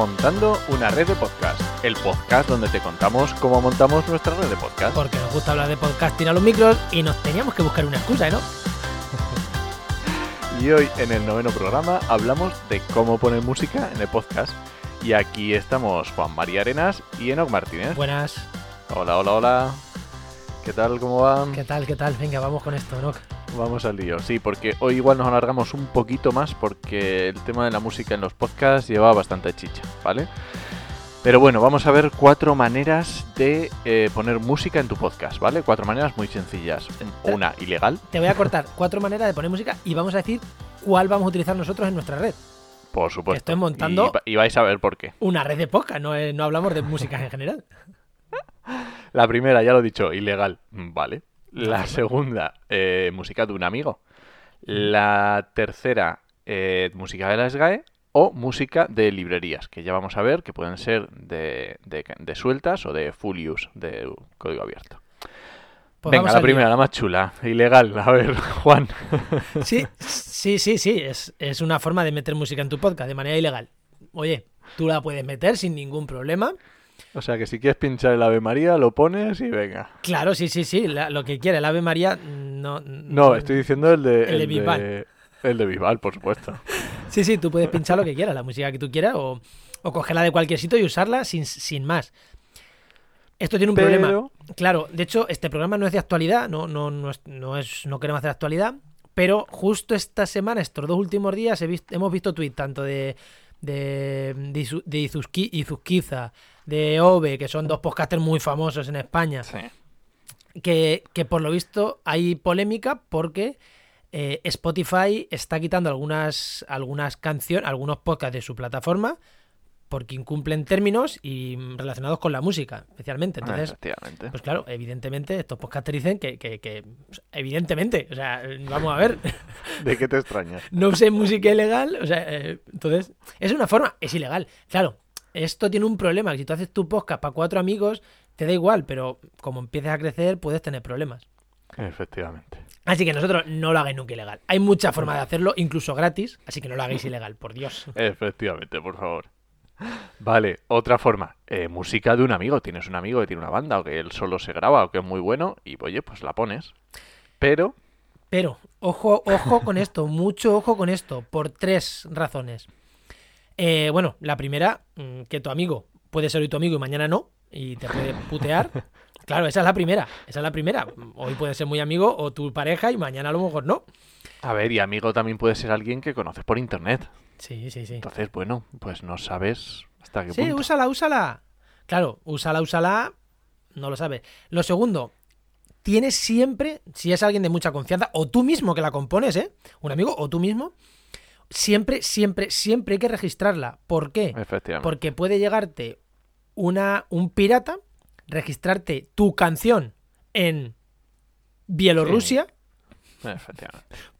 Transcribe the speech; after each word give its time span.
Montando 0.00 0.58
una 0.68 0.88
red 0.88 1.08
de 1.08 1.14
podcast, 1.14 1.60
el 1.84 1.94
podcast 1.94 2.48
donde 2.48 2.70
te 2.70 2.80
contamos 2.80 3.34
cómo 3.34 3.60
montamos 3.60 4.08
nuestra 4.08 4.34
red 4.34 4.48
de 4.48 4.56
podcast. 4.56 4.94
Porque 4.94 5.18
nos 5.18 5.34
gusta 5.34 5.50
hablar 5.50 5.68
de 5.68 5.76
podcasting 5.76 6.26
a 6.26 6.32
los 6.32 6.42
micros 6.42 6.78
y 6.90 7.02
nos 7.02 7.22
teníamos 7.22 7.52
que 7.52 7.60
buscar 7.60 7.84
una 7.84 7.98
excusa, 7.98 8.30
¿no? 8.30 8.40
Y 10.58 10.70
hoy 10.70 10.88
en 10.96 11.12
el 11.12 11.26
noveno 11.26 11.50
programa 11.50 12.00
hablamos 12.08 12.54
de 12.70 12.80
cómo 12.94 13.18
poner 13.18 13.42
música 13.42 13.90
en 13.94 14.00
el 14.00 14.08
podcast. 14.08 14.54
Y 15.02 15.12
aquí 15.12 15.52
estamos 15.52 16.10
Juan 16.12 16.34
María 16.34 16.62
Arenas 16.62 17.02
y 17.18 17.32
Enoc 17.32 17.50
Martínez. 17.50 17.94
Buenas. 17.94 18.36
Hola, 18.94 19.18
hola, 19.18 19.32
hola. 19.32 19.70
¿Qué 20.64 20.72
tal? 20.72 20.98
¿Cómo 20.98 21.20
van? 21.20 21.52
¿Qué 21.52 21.64
tal? 21.64 21.86
¿Qué 21.86 21.96
tal? 21.96 22.14
Venga, 22.14 22.40
vamos 22.40 22.62
con 22.62 22.72
esto, 22.72 22.98
¿no? 23.02 23.12
Vamos 23.56 23.84
al 23.84 23.96
lío, 23.96 24.18
sí, 24.20 24.38
porque 24.38 24.74
hoy 24.80 24.96
igual 24.96 25.18
nos 25.18 25.26
alargamos 25.26 25.74
un 25.74 25.86
poquito 25.86 26.32
más 26.32 26.54
porque 26.54 27.28
el 27.28 27.40
tema 27.42 27.64
de 27.64 27.70
la 27.70 27.80
música 27.80 28.14
en 28.14 28.20
los 28.20 28.32
podcasts 28.32 28.88
lleva 28.88 29.12
bastante 29.12 29.52
chicha, 29.52 29.82
¿vale? 30.04 30.28
Pero 31.22 31.40
bueno, 31.40 31.60
vamos 31.60 31.86
a 31.86 31.90
ver 31.90 32.10
cuatro 32.16 32.54
maneras 32.54 33.26
de 33.36 33.70
eh, 33.84 34.08
poner 34.14 34.38
música 34.38 34.80
en 34.80 34.88
tu 34.88 34.96
podcast, 34.96 35.38
¿vale? 35.38 35.62
Cuatro 35.62 35.84
maneras 35.84 36.16
muy 36.16 36.26
sencillas. 36.28 36.88
Una, 37.24 37.52
ilegal. 37.60 37.98
Te 38.10 38.18
voy 38.20 38.28
a 38.28 38.34
cortar 38.34 38.64
cuatro 38.76 39.00
maneras 39.02 39.28
de 39.28 39.34
poner 39.34 39.50
música 39.50 39.76
y 39.84 39.92
vamos 39.94 40.14
a 40.14 40.18
decir 40.18 40.40
cuál 40.82 41.08
vamos 41.08 41.26
a 41.26 41.28
utilizar 41.28 41.54
nosotros 41.56 41.86
en 41.88 41.94
nuestra 41.94 42.16
red. 42.16 42.34
Por 42.92 43.10
supuesto. 43.12 43.38
Estoy 43.38 43.56
montando 43.56 44.12
Y, 44.24 44.32
y 44.32 44.36
vais 44.36 44.56
a 44.56 44.62
ver 44.62 44.78
por 44.80 44.96
qué. 44.96 45.12
una 45.20 45.44
red 45.44 45.58
de 45.58 45.66
podcast, 45.66 46.00
no, 46.00 46.14
eh, 46.16 46.32
no 46.32 46.44
hablamos 46.44 46.72
de 46.72 46.80
música 46.82 47.22
en 47.22 47.30
general. 47.30 47.64
La 49.12 49.28
primera, 49.28 49.62
ya 49.62 49.72
lo 49.72 49.80
he 49.80 49.82
dicho, 49.82 50.12
ilegal. 50.14 50.58
Vale. 50.70 51.22
La 51.52 51.86
segunda, 51.86 52.54
eh, 52.68 53.10
música 53.12 53.46
de 53.46 53.52
un 53.52 53.62
amigo. 53.62 54.00
La 54.62 55.50
tercera, 55.54 56.20
eh, 56.46 56.90
música 56.94 57.28
de 57.28 57.36
la 57.36 57.48
SGAE 57.48 57.84
o 58.12 58.32
música 58.32 58.86
de 58.88 59.12
librerías, 59.12 59.68
que 59.68 59.82
ya 59.82 59.92
vamos 59.92 60.16
a 60.16 60.22
ver 60.22 60.42
que 60.42 60.52
pueden 60.52 60.76
ser 60.78 61.08
de, 61.10 61.76
de- 61.86 62.04
de 62.18 62.34
sueltas 62.34 62.84
o 62.86 62.92
de 62.92 63.12
full 63.12 63.38
use, 63.48 63.68
de 63.74 64.12
código 64.36 64.62
abierto. 64.62 65.00
Pues 66.00 66.12
Venga, 66.12 66.32
la 66.32 66.40
primera, 66.40 66.68
la 66.68 66.76
más 66.78 66.90
chula, 66.90 67.32
ilegal. 67.42 67.96
A 67.98 68.10
ver, 68.10 68.34
Juan. 68.62 68.88
Sí, 69.62 69.86
sí, 69.98 70.58
sí, 70.58 70.78
sí. 70.78 70.98
Es, 71.02 71.34
es 71.38 71.60
una 71.60 71.78
forma 71.78 72.04
de 72.04 72.12
meter 72.12 72.34
música 72.34 72.62
en 72.62 72.68
tu 72.70 72.78
podcast 72.78 73.06
de 73.08 73.14
manera 73.14 73.36
ilegal. 73.36 73.68
Oye, 74.12 74.46
tú 74.78 74.88
la 74.88 75.02
puedes 75.02 75.24
meter 75.26 75.56
sin 75.58 75.74
ningún 75.74 76.06
problema. 76.06 76.52
O 77.14 77.22
sea 77.22 77.36
que 77.38 77.46
si 77.46 77.58
quieres 77.58 77.76
pinchar 77.76 78.12
el 78.14 78.22
Ave 78.22 78.40
María, 78.40 78.76
lo 78.78 78.92
pones 78.92 79.40
y 79.40 79.48
venga. 79.48 79.90
Claro, 80.02 80.34
sí, 80.34 80.48
sí, 80.48 80.64
sí. 80.64 80.86
la- 80.88 81.10
lo 81.10 81.24
que 81.24 81.38
quiera. 81.38 81.58
El 81.58 81.64
Ave 81.64 81.82
María 81.82 82.16
no. 82.16 82.80
No, 82.80 83.34
estoy 83.36 83.56
diciendo 83.56 83.92
el 83.92 84.02
de... 84.02 84.24
El 84.24 84.38
de 84.38 84.46
Bisbal. 84.46 85.06
El 85.42 85.58
de 85.58 85.66
Bisbal, 85.66 85.98
por 85.98 86.14
supuesto. 86.14 86.54
Sí, 87.10 87.24
sí, 87.24 87.38
tú 87.38 87.50
puedes 87.50 87.68
pinchar 87.68 87.98
lo 87.98 88.04
que 88.04 88.14
quieras, 88.14 88.36
la 88.36 88.44
música 88.44 88.70
que 88.70 88.78
tú 88.78 88.88
quieras, 88.88 89.14
o, 89.16 89.40
o 89.82 89.92
cogerla 89.92 90.22
de 90.22 90.30
cualquier 90.30 90.60
sitio 90.60 90.78
y 90.78 90.84
usarla 90.84 91.24
sin, 91.24 91.44
sin 91.44 91.84
más. 91.84 92.12
Esto 93.36 93.56
tiene 93.56 93.70
un 93.72 93.76
problema. 93.76 94.06
Pero... 94.06 94.32
Claro, 94.56 94.88
de 94.92 95.02
hecho, 95.02 95.26
este 95.28 95.50
programa 95.50 95.76
no 95.76 95.86
es 95.86 95.92
de 95.92 95.98
actualidad, 95.98 96.48
no, 96.48 96.68
no, 96.68 96.92
no, 96.92 97.10
es, 97.10 97.20
no, 97.26 97.58
es- 97.58 97.84
no 97.86 97.98
queremos 97.98 98.18
hacer 98.18 98.30
actualidad, 98.30 98.74
pero 99.12 99.44
justo 99.50 99.96
esta 99.96 100.24
semana, 100.24 100.60
estos 100.60 100.86
dos 100.86 100.96
últimos 100.96 101.34
días, 101.34 101.60
he 101.62 101.80
hemos 101.90 102.12
visto 102.12 102.32
tweets 102.32 102.54
tanto 102.54 102.84
de, 102.84 103.16
de, 103.60 104.34
de, 104.86 104.98
Izuzquiza, 105.52 106.32
de 106.70 107.00
Ove, 107.00 107.36
que 107.36 107.48
son 107.48 107.66
dos 107.68 107.80
podcasters 107.80 108.22
muy 108.22 108.40
famosos 108.40 108.88
en 108.88 108.96
España, 108.96 109.42
Sí. 109.42 109.58
que, 110.62 111.04
que 111.12 111.24
por 111.24 111.42
lo 111.42 111.50
visto 111.50 112.00
hay 112.04 112.34
polémica 112.34 113.02
porque 113.08 113.58
eh, 114.12 114.40
Spotify 114.44 115.28
está 115.30 115.60
quitando 115.60 115.90
algunas, 115.90 116.64
algunas 116.68 117.16
canciones, 117.16 117.68
algunos 117.68 117.98
podcasts 117.98 118.34
de 118.34 118.42
su 118.42 118.54
plataforma 118.54 119.18
porque 119.88 120.14
incumplen 120.14 120.64
términos 120.64 121.18
y 121.20 121.56
mm, 121.56 121.76
relacionados 121.78 122.20
con 122.20 122.30
la 122.30 122.40
música, 122.40 122.86
especialmente. 122.90 123.40
Entonces, 123.40 123.74
pues 124.30 124.40
claro, 124.40 124.64
evidentemente, 124.68 125.36
estos 125.40 125.58
podcasters 125.58 125.96
dicen 125.96 126.18
que, 126.20 126.38
que- 126.38 126.60
que, 126.60 126.84
pues, 127.06 127.20
evidentemente, 127.32 128.06
o 128.10 128.14
sea, 128.14 128.40
vamos 128.68 128.94
a 128.94 128.96
ver, 128.96 129.18
¿De 129.84 129.96
qué 129.98 130.06
te 130.06 130.18
extrañas? 130.18 130.62
no 130.70 130.88
usen 130.90 131.12
música 131.12 131.50
ilegal, 131.50 131.98
o 132.00 132.06
sea, 132.06 132.24
eh, 132.28 132.60
entonces, 132.72 133.12
es 133.40 133.50
una 133.50 133.66
forma, 133.66 133.96
es 134.00 134.14
ilegal. 134.14 134.46
Claro, 134.68 134.96
esto 135.34 135.70
tiene 135.70 135.86
un 135.86 135.96
problema, 135.96 136.32
que 136.32 136.38
si 136.38 136.44
tú 136.44 136.52
haces 136.52 136.72
tu 136.72 136.88
podcast 136.88 137.20
para 137.22 137.32
cuatro 137.32 137.60
amigos, 137.60 138.02
te 138.36 138.46
da 138.46 138.52
igual, 138.52 138.84
pero 138.84 139.20
como 139.40 139.60
empieces 139.60 139.90
a 139.90 139.98
crecer, 139.98 140.38
puedes 140.38 140.62
tener 140.62 140.82
problemas. 140.82 141.26
Efectivamente. 141.76 142.58
Así 142.84 143.04
que 143.04 143.12
nosotros 143.12 143.44
no 143.46 143.72
lo 143.72 143.78
hagáis 143.78 143.96
nunca 143.96 144.14
ilegal. 144.14 144.40
Hay 144.48 144.58
muchas 144.58 144.94
formas 144.94 145.16
de 145.16 145.22
hacerlo, 145.22 145.52
incluso 145.56 145.94
gratis, 145.94 146.38
así 146.46 146.60
que 146.60 146.68
no 146.68 146.76
lo 146.76 146.82
hagáis 146.82 147.04
ilegal, 147.04 147.36
por 147.36 147.54
Dios. 147.54 147.86
Efectivamente, 147.94 148.80
por 148.80 148.96
favor. 148.96 149.26
Vale, 150.18 150.60
otra 150.68 150.98
forma. 150.98 151.36
eh, 151.46 151.68
música 151.68 152.14
de 152.16 152.22
un 152.22 152.32
amigo. 152.32 152.60
Tienes 152.60 152.86
un 152.88 152.96
amigo 152.96 153.20
que 153.20 153.26
tiene 153.28 153.40
una 153.42 153.50
banda 153.50 153.78
o 153.78 153.84
que 153.84 153.98
él 153.98 154.12
solo 154.12 154.38
se 154.38 154.52
graba 154.52 154.84
o 154.84 154.90
que 154.90 154.98
es 154.98 155.04
muy 155.04 155.20
bueno 155.20 155.56
y 155.64 155.76
oye, 155.80 156.02
pues 156.02 156.22
la 156.22 156.34
pones. 156.34 156.74
Pero, 157.38 157.74
Pero, 158.28 158.58
ojo, 158.80 159.22
ojo 159.24 159.60
con 159.60 159.78
esto, 159.78 160.06
mucho 160.06 160.54
ojo 160.56 160.76
con 160.76 160.88
esto, 160.90 161.24
por 161.30 161.48
tres 161.48 162.06
razones. 162.10 162.66
Eh, 163.62 163.90
bueno, 163.90 164.16
la 164.20 164.38
primera, 164.38 164.84
mm, 164.96 165.22
que 165.24 165.40
tu 165.40 165.50
amigo 165.50 165.86
puede 166.08 166.30
ser 166.30 166.40
hoy 166.40 166.48
tu 166.48 166.56
amigo 166.56 166.76
y 166.76 166.78
mañana 166.78 167.08
no, 167.08 167.28
y 167.50 167.76
te 167.76 167.88
puede 167.88 168.14
putear. 168.30 168.70
Claro, 169.26 169.46
esa 169.46 169.60
es 169.60 169.64
la 169.64 169.74
primera, 169.74 170.08
esa 170.26 170.40
es 170.40 170.42
la 170.42 170.50
primera. 170.50 170.88
Hoy 171.14 171.34
puede 171.34 171.54
ser 171.54 171.66
muy 171.68 171.78
amigo 171.78 172.16
o 172.18 172.32
tu 172.32 172.52
pareja 172.52 172.90
y 172.90 172.96
mañana 172.96 173.28
a 173.28 173.32
lo 173.32 173.40
mejor 173.40 173.64
no. 173.64 173.84
a 174.42 174.52
ver, 174.54 174.72
y 174.72 174.80
amigo 174.80 175.12
también 175.12 175.38
puede 175.38 175.54
ser 175.54 175.70
alguien 175.70 176.00
que 176.00 176.14
conoces 176.14 176.42
por 176.42 176.58
internet. 176.58 177.08
Sí, 177.38 177.70
sí, 177.70 177.86
sí. 177.86 177.94
Entonces, 177.96 178.32
bueno, 178.32 178.64
pues 178.80 179.04
no 179.04 179.18
sabes 179.18 179.84
hasta 180.02 180.24
qué 180.24 180.32
Sí, 180.32 180.40
punto. 180.40 180.56
úsala, 180.56 180.88
úsala. 180.88 181.42
Claro, 181.86 182.18
úsala, 182.24 182.60
úsala, 182.60 183.12
no 183.76 183.88
lo 183.90 183.96
sabes. 183.96 184.22
Lo 184.48 184.64
segundo, 184.64 185.12
tienes 185.82 186.16
siempre, 186.16 186.80
si 186.94 187.12
es 187.12 187.22
alguien 187.22 187.44
de 187.44 187.50
mucha 187.50 187.70
confianza, 187.70 188.10
o 188.14 188.26
tú 188.26 188.42
mismo 188.42 188.74
que 188.74 188.80
la 188.80 188.90
compones, 188.90 189.36
¿eh? 189.36 189.52
Un 189.80 189.92
amigo, 189.92 190.12
o 190.18 190.28
tú 190.28 190.40
mismo, 190.40 190.72
siempre, 191.50 192.02
siempre, 192.02 192.50
siempre 192.50 192.94
hay 192.94 192.98
que 192.98 193.08
registrarla. 193.08 193.78
¿Por 193.86 194.12
qué? 194.12 194.34
Efectivamente. 194.36 194.82
Porque 194.82 195.12
puede 195.12 195.38
llegarte 195.38 195.98
una, 196.54 197.06
un 197.10 197.30
pirata, 197.30 197.78
registrarte 198.26 199.10
tu 199.14 199.34
canción 199.34 199.94
en 200.32 200.74
Bielorrusia. 201.66 202.46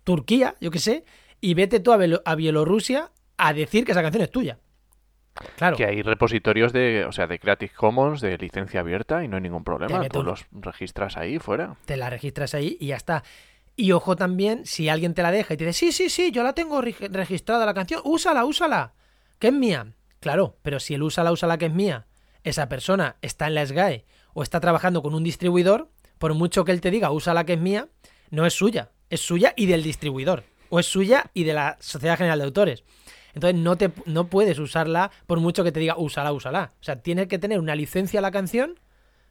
Turquía, 0.05 0.55
yo 0.61 0.71
qué 0.71 0.79
sé, 0.79 1.05
y 1.41 1.55
vete 1.55 1.81
tú 1.81 1.93
a, 1.93 2.35
Bielorrusia 2.35 3.11
a 3.37 3.53
decir 3.53 3.85
que 3.85 3.93
esa 3.93 4.03
canción 4.03 4.23
es 4.23 4.31
tuya. 4.31 4.59
Claro. 5.57 5.77
Que 5.77 5.87
hay 5.87 6.03
repositorios 6.03 6.73
de, 6.73 7.05
o 7.07 7.13
sea, 7.13 7.27
de 7.27 7.39
Creative 7.39 7.73
Commons, 7.75 8.21
de 8.21 8.37
licencia 8.37 8.81
abierta 8.81 9.25
y 9.25 9.29
no 9.29 9.37
hay 9.37 9.43
ningún 9.43 9.65
problema. 9.65 10.07
Tú 10.09 10.21
un- 10.21 10.27
los 10.27 10.45
registras 10.53 11.17
ahí 11.17 11.39
fuera. 11.39 11.77
te 11.87 11.97
la 11.97 12.11
registras 12.11 12.55
ahí 12.55 12.77
y 12.81 12.89
ya 12.89 12.97
está. 12.97 13.23
Y 13.81 13.93
ojo 13.93 14.15
también, 14.15 14.67
si 14.67 14.91
alguien 14.91 15.15
te 15.15 15.23
la 15.23 15.31
deja 15.31 15.55
y 15.55 15.57
te 15.57 15.65
dice, 15.65 15.79
sí, 15.79 15.93
sí, 15.93 16.11
sí, 16.11 16.33
yo 16.33 16.43
la 16.43 16.53
tengo 16.53 16.83
reg- 16.83 17.11
registrada 17.11 17.65
la 17.65 17.73
canción, 17.73 18.03
úsala, 18.05 18.45
úsala, 18.45 18.93
que 19.39 19.47
es 19.49 19.55
mía. 19.55 19.95
Claro, 20.21 20.59
pero 20.61 20.79
si 20.81 20.93
el 20.93 21.03
úsala, 21.03 21.33
úsala, 21.33 21.57
que 21.57 21.65
es 21.67 21.73
mía, 21.73 22.07
esa 22.45 22.69
persona 22.69 23.17
está 23.23 23.47
en 23.47 23.55
la 23.55 23.65
SGAE 23.65 24.05
o 24.35 24.43
está 24.43 24.61
trabajando 24.61 25.01
con 25.01 25.15
un 25.15 25.25
distribuidor, 25.25 25.89
por 26.19 26.35
mucho 26.35 26.67
que 26.67 26.73
él 26.73 26.83
te 26.83 26.91
diga, 26.91 27.11
úsala, 27.11 27.47
que 27.47 27.55
es 27.55 27.59
mía, 27.59 27.89
no 28.31 28.45
es 28.45 28.53
suya, 28.53 28.91
es 29.09 29.23
suya 29.23 29.55
y 29.57 29.65
del 29.65 29.83
distribuidor, 29.83 30.45
o 30.69 30.79
es 30.79 30.85
suya 30.85 31.31
y 31.33 31.45
de 31.45 31.55
la 31.55 31.79
Sociedad 31.81 32.19
General 32.19 32.39
de 32.39 32.45
Autores. 32.45 32.85
Entonces 33.33 33.59
no, 33.59 33.77
te, 33.77 33.91
no 34.05 34.27
puedes 34.27 34.59
usarla 34.59 35.11
por 35.27 35.41
mucho 35.41 35.65
que 35.65 35.73
te 35.73 35.81
diga, 35.81 35.97
úsala, 35.97 36.35
úsala. 36.35 36.73
O 36.81 36.85
sea, 36.85 37.01
tienes 37.01 37.29
que 37.29 37.39
tener 37.39 37.59
una 37.59 37.75
licencia 37.75 38.21
a 38.21 38.23
la 38.23 38.31
canción 38.31 38.79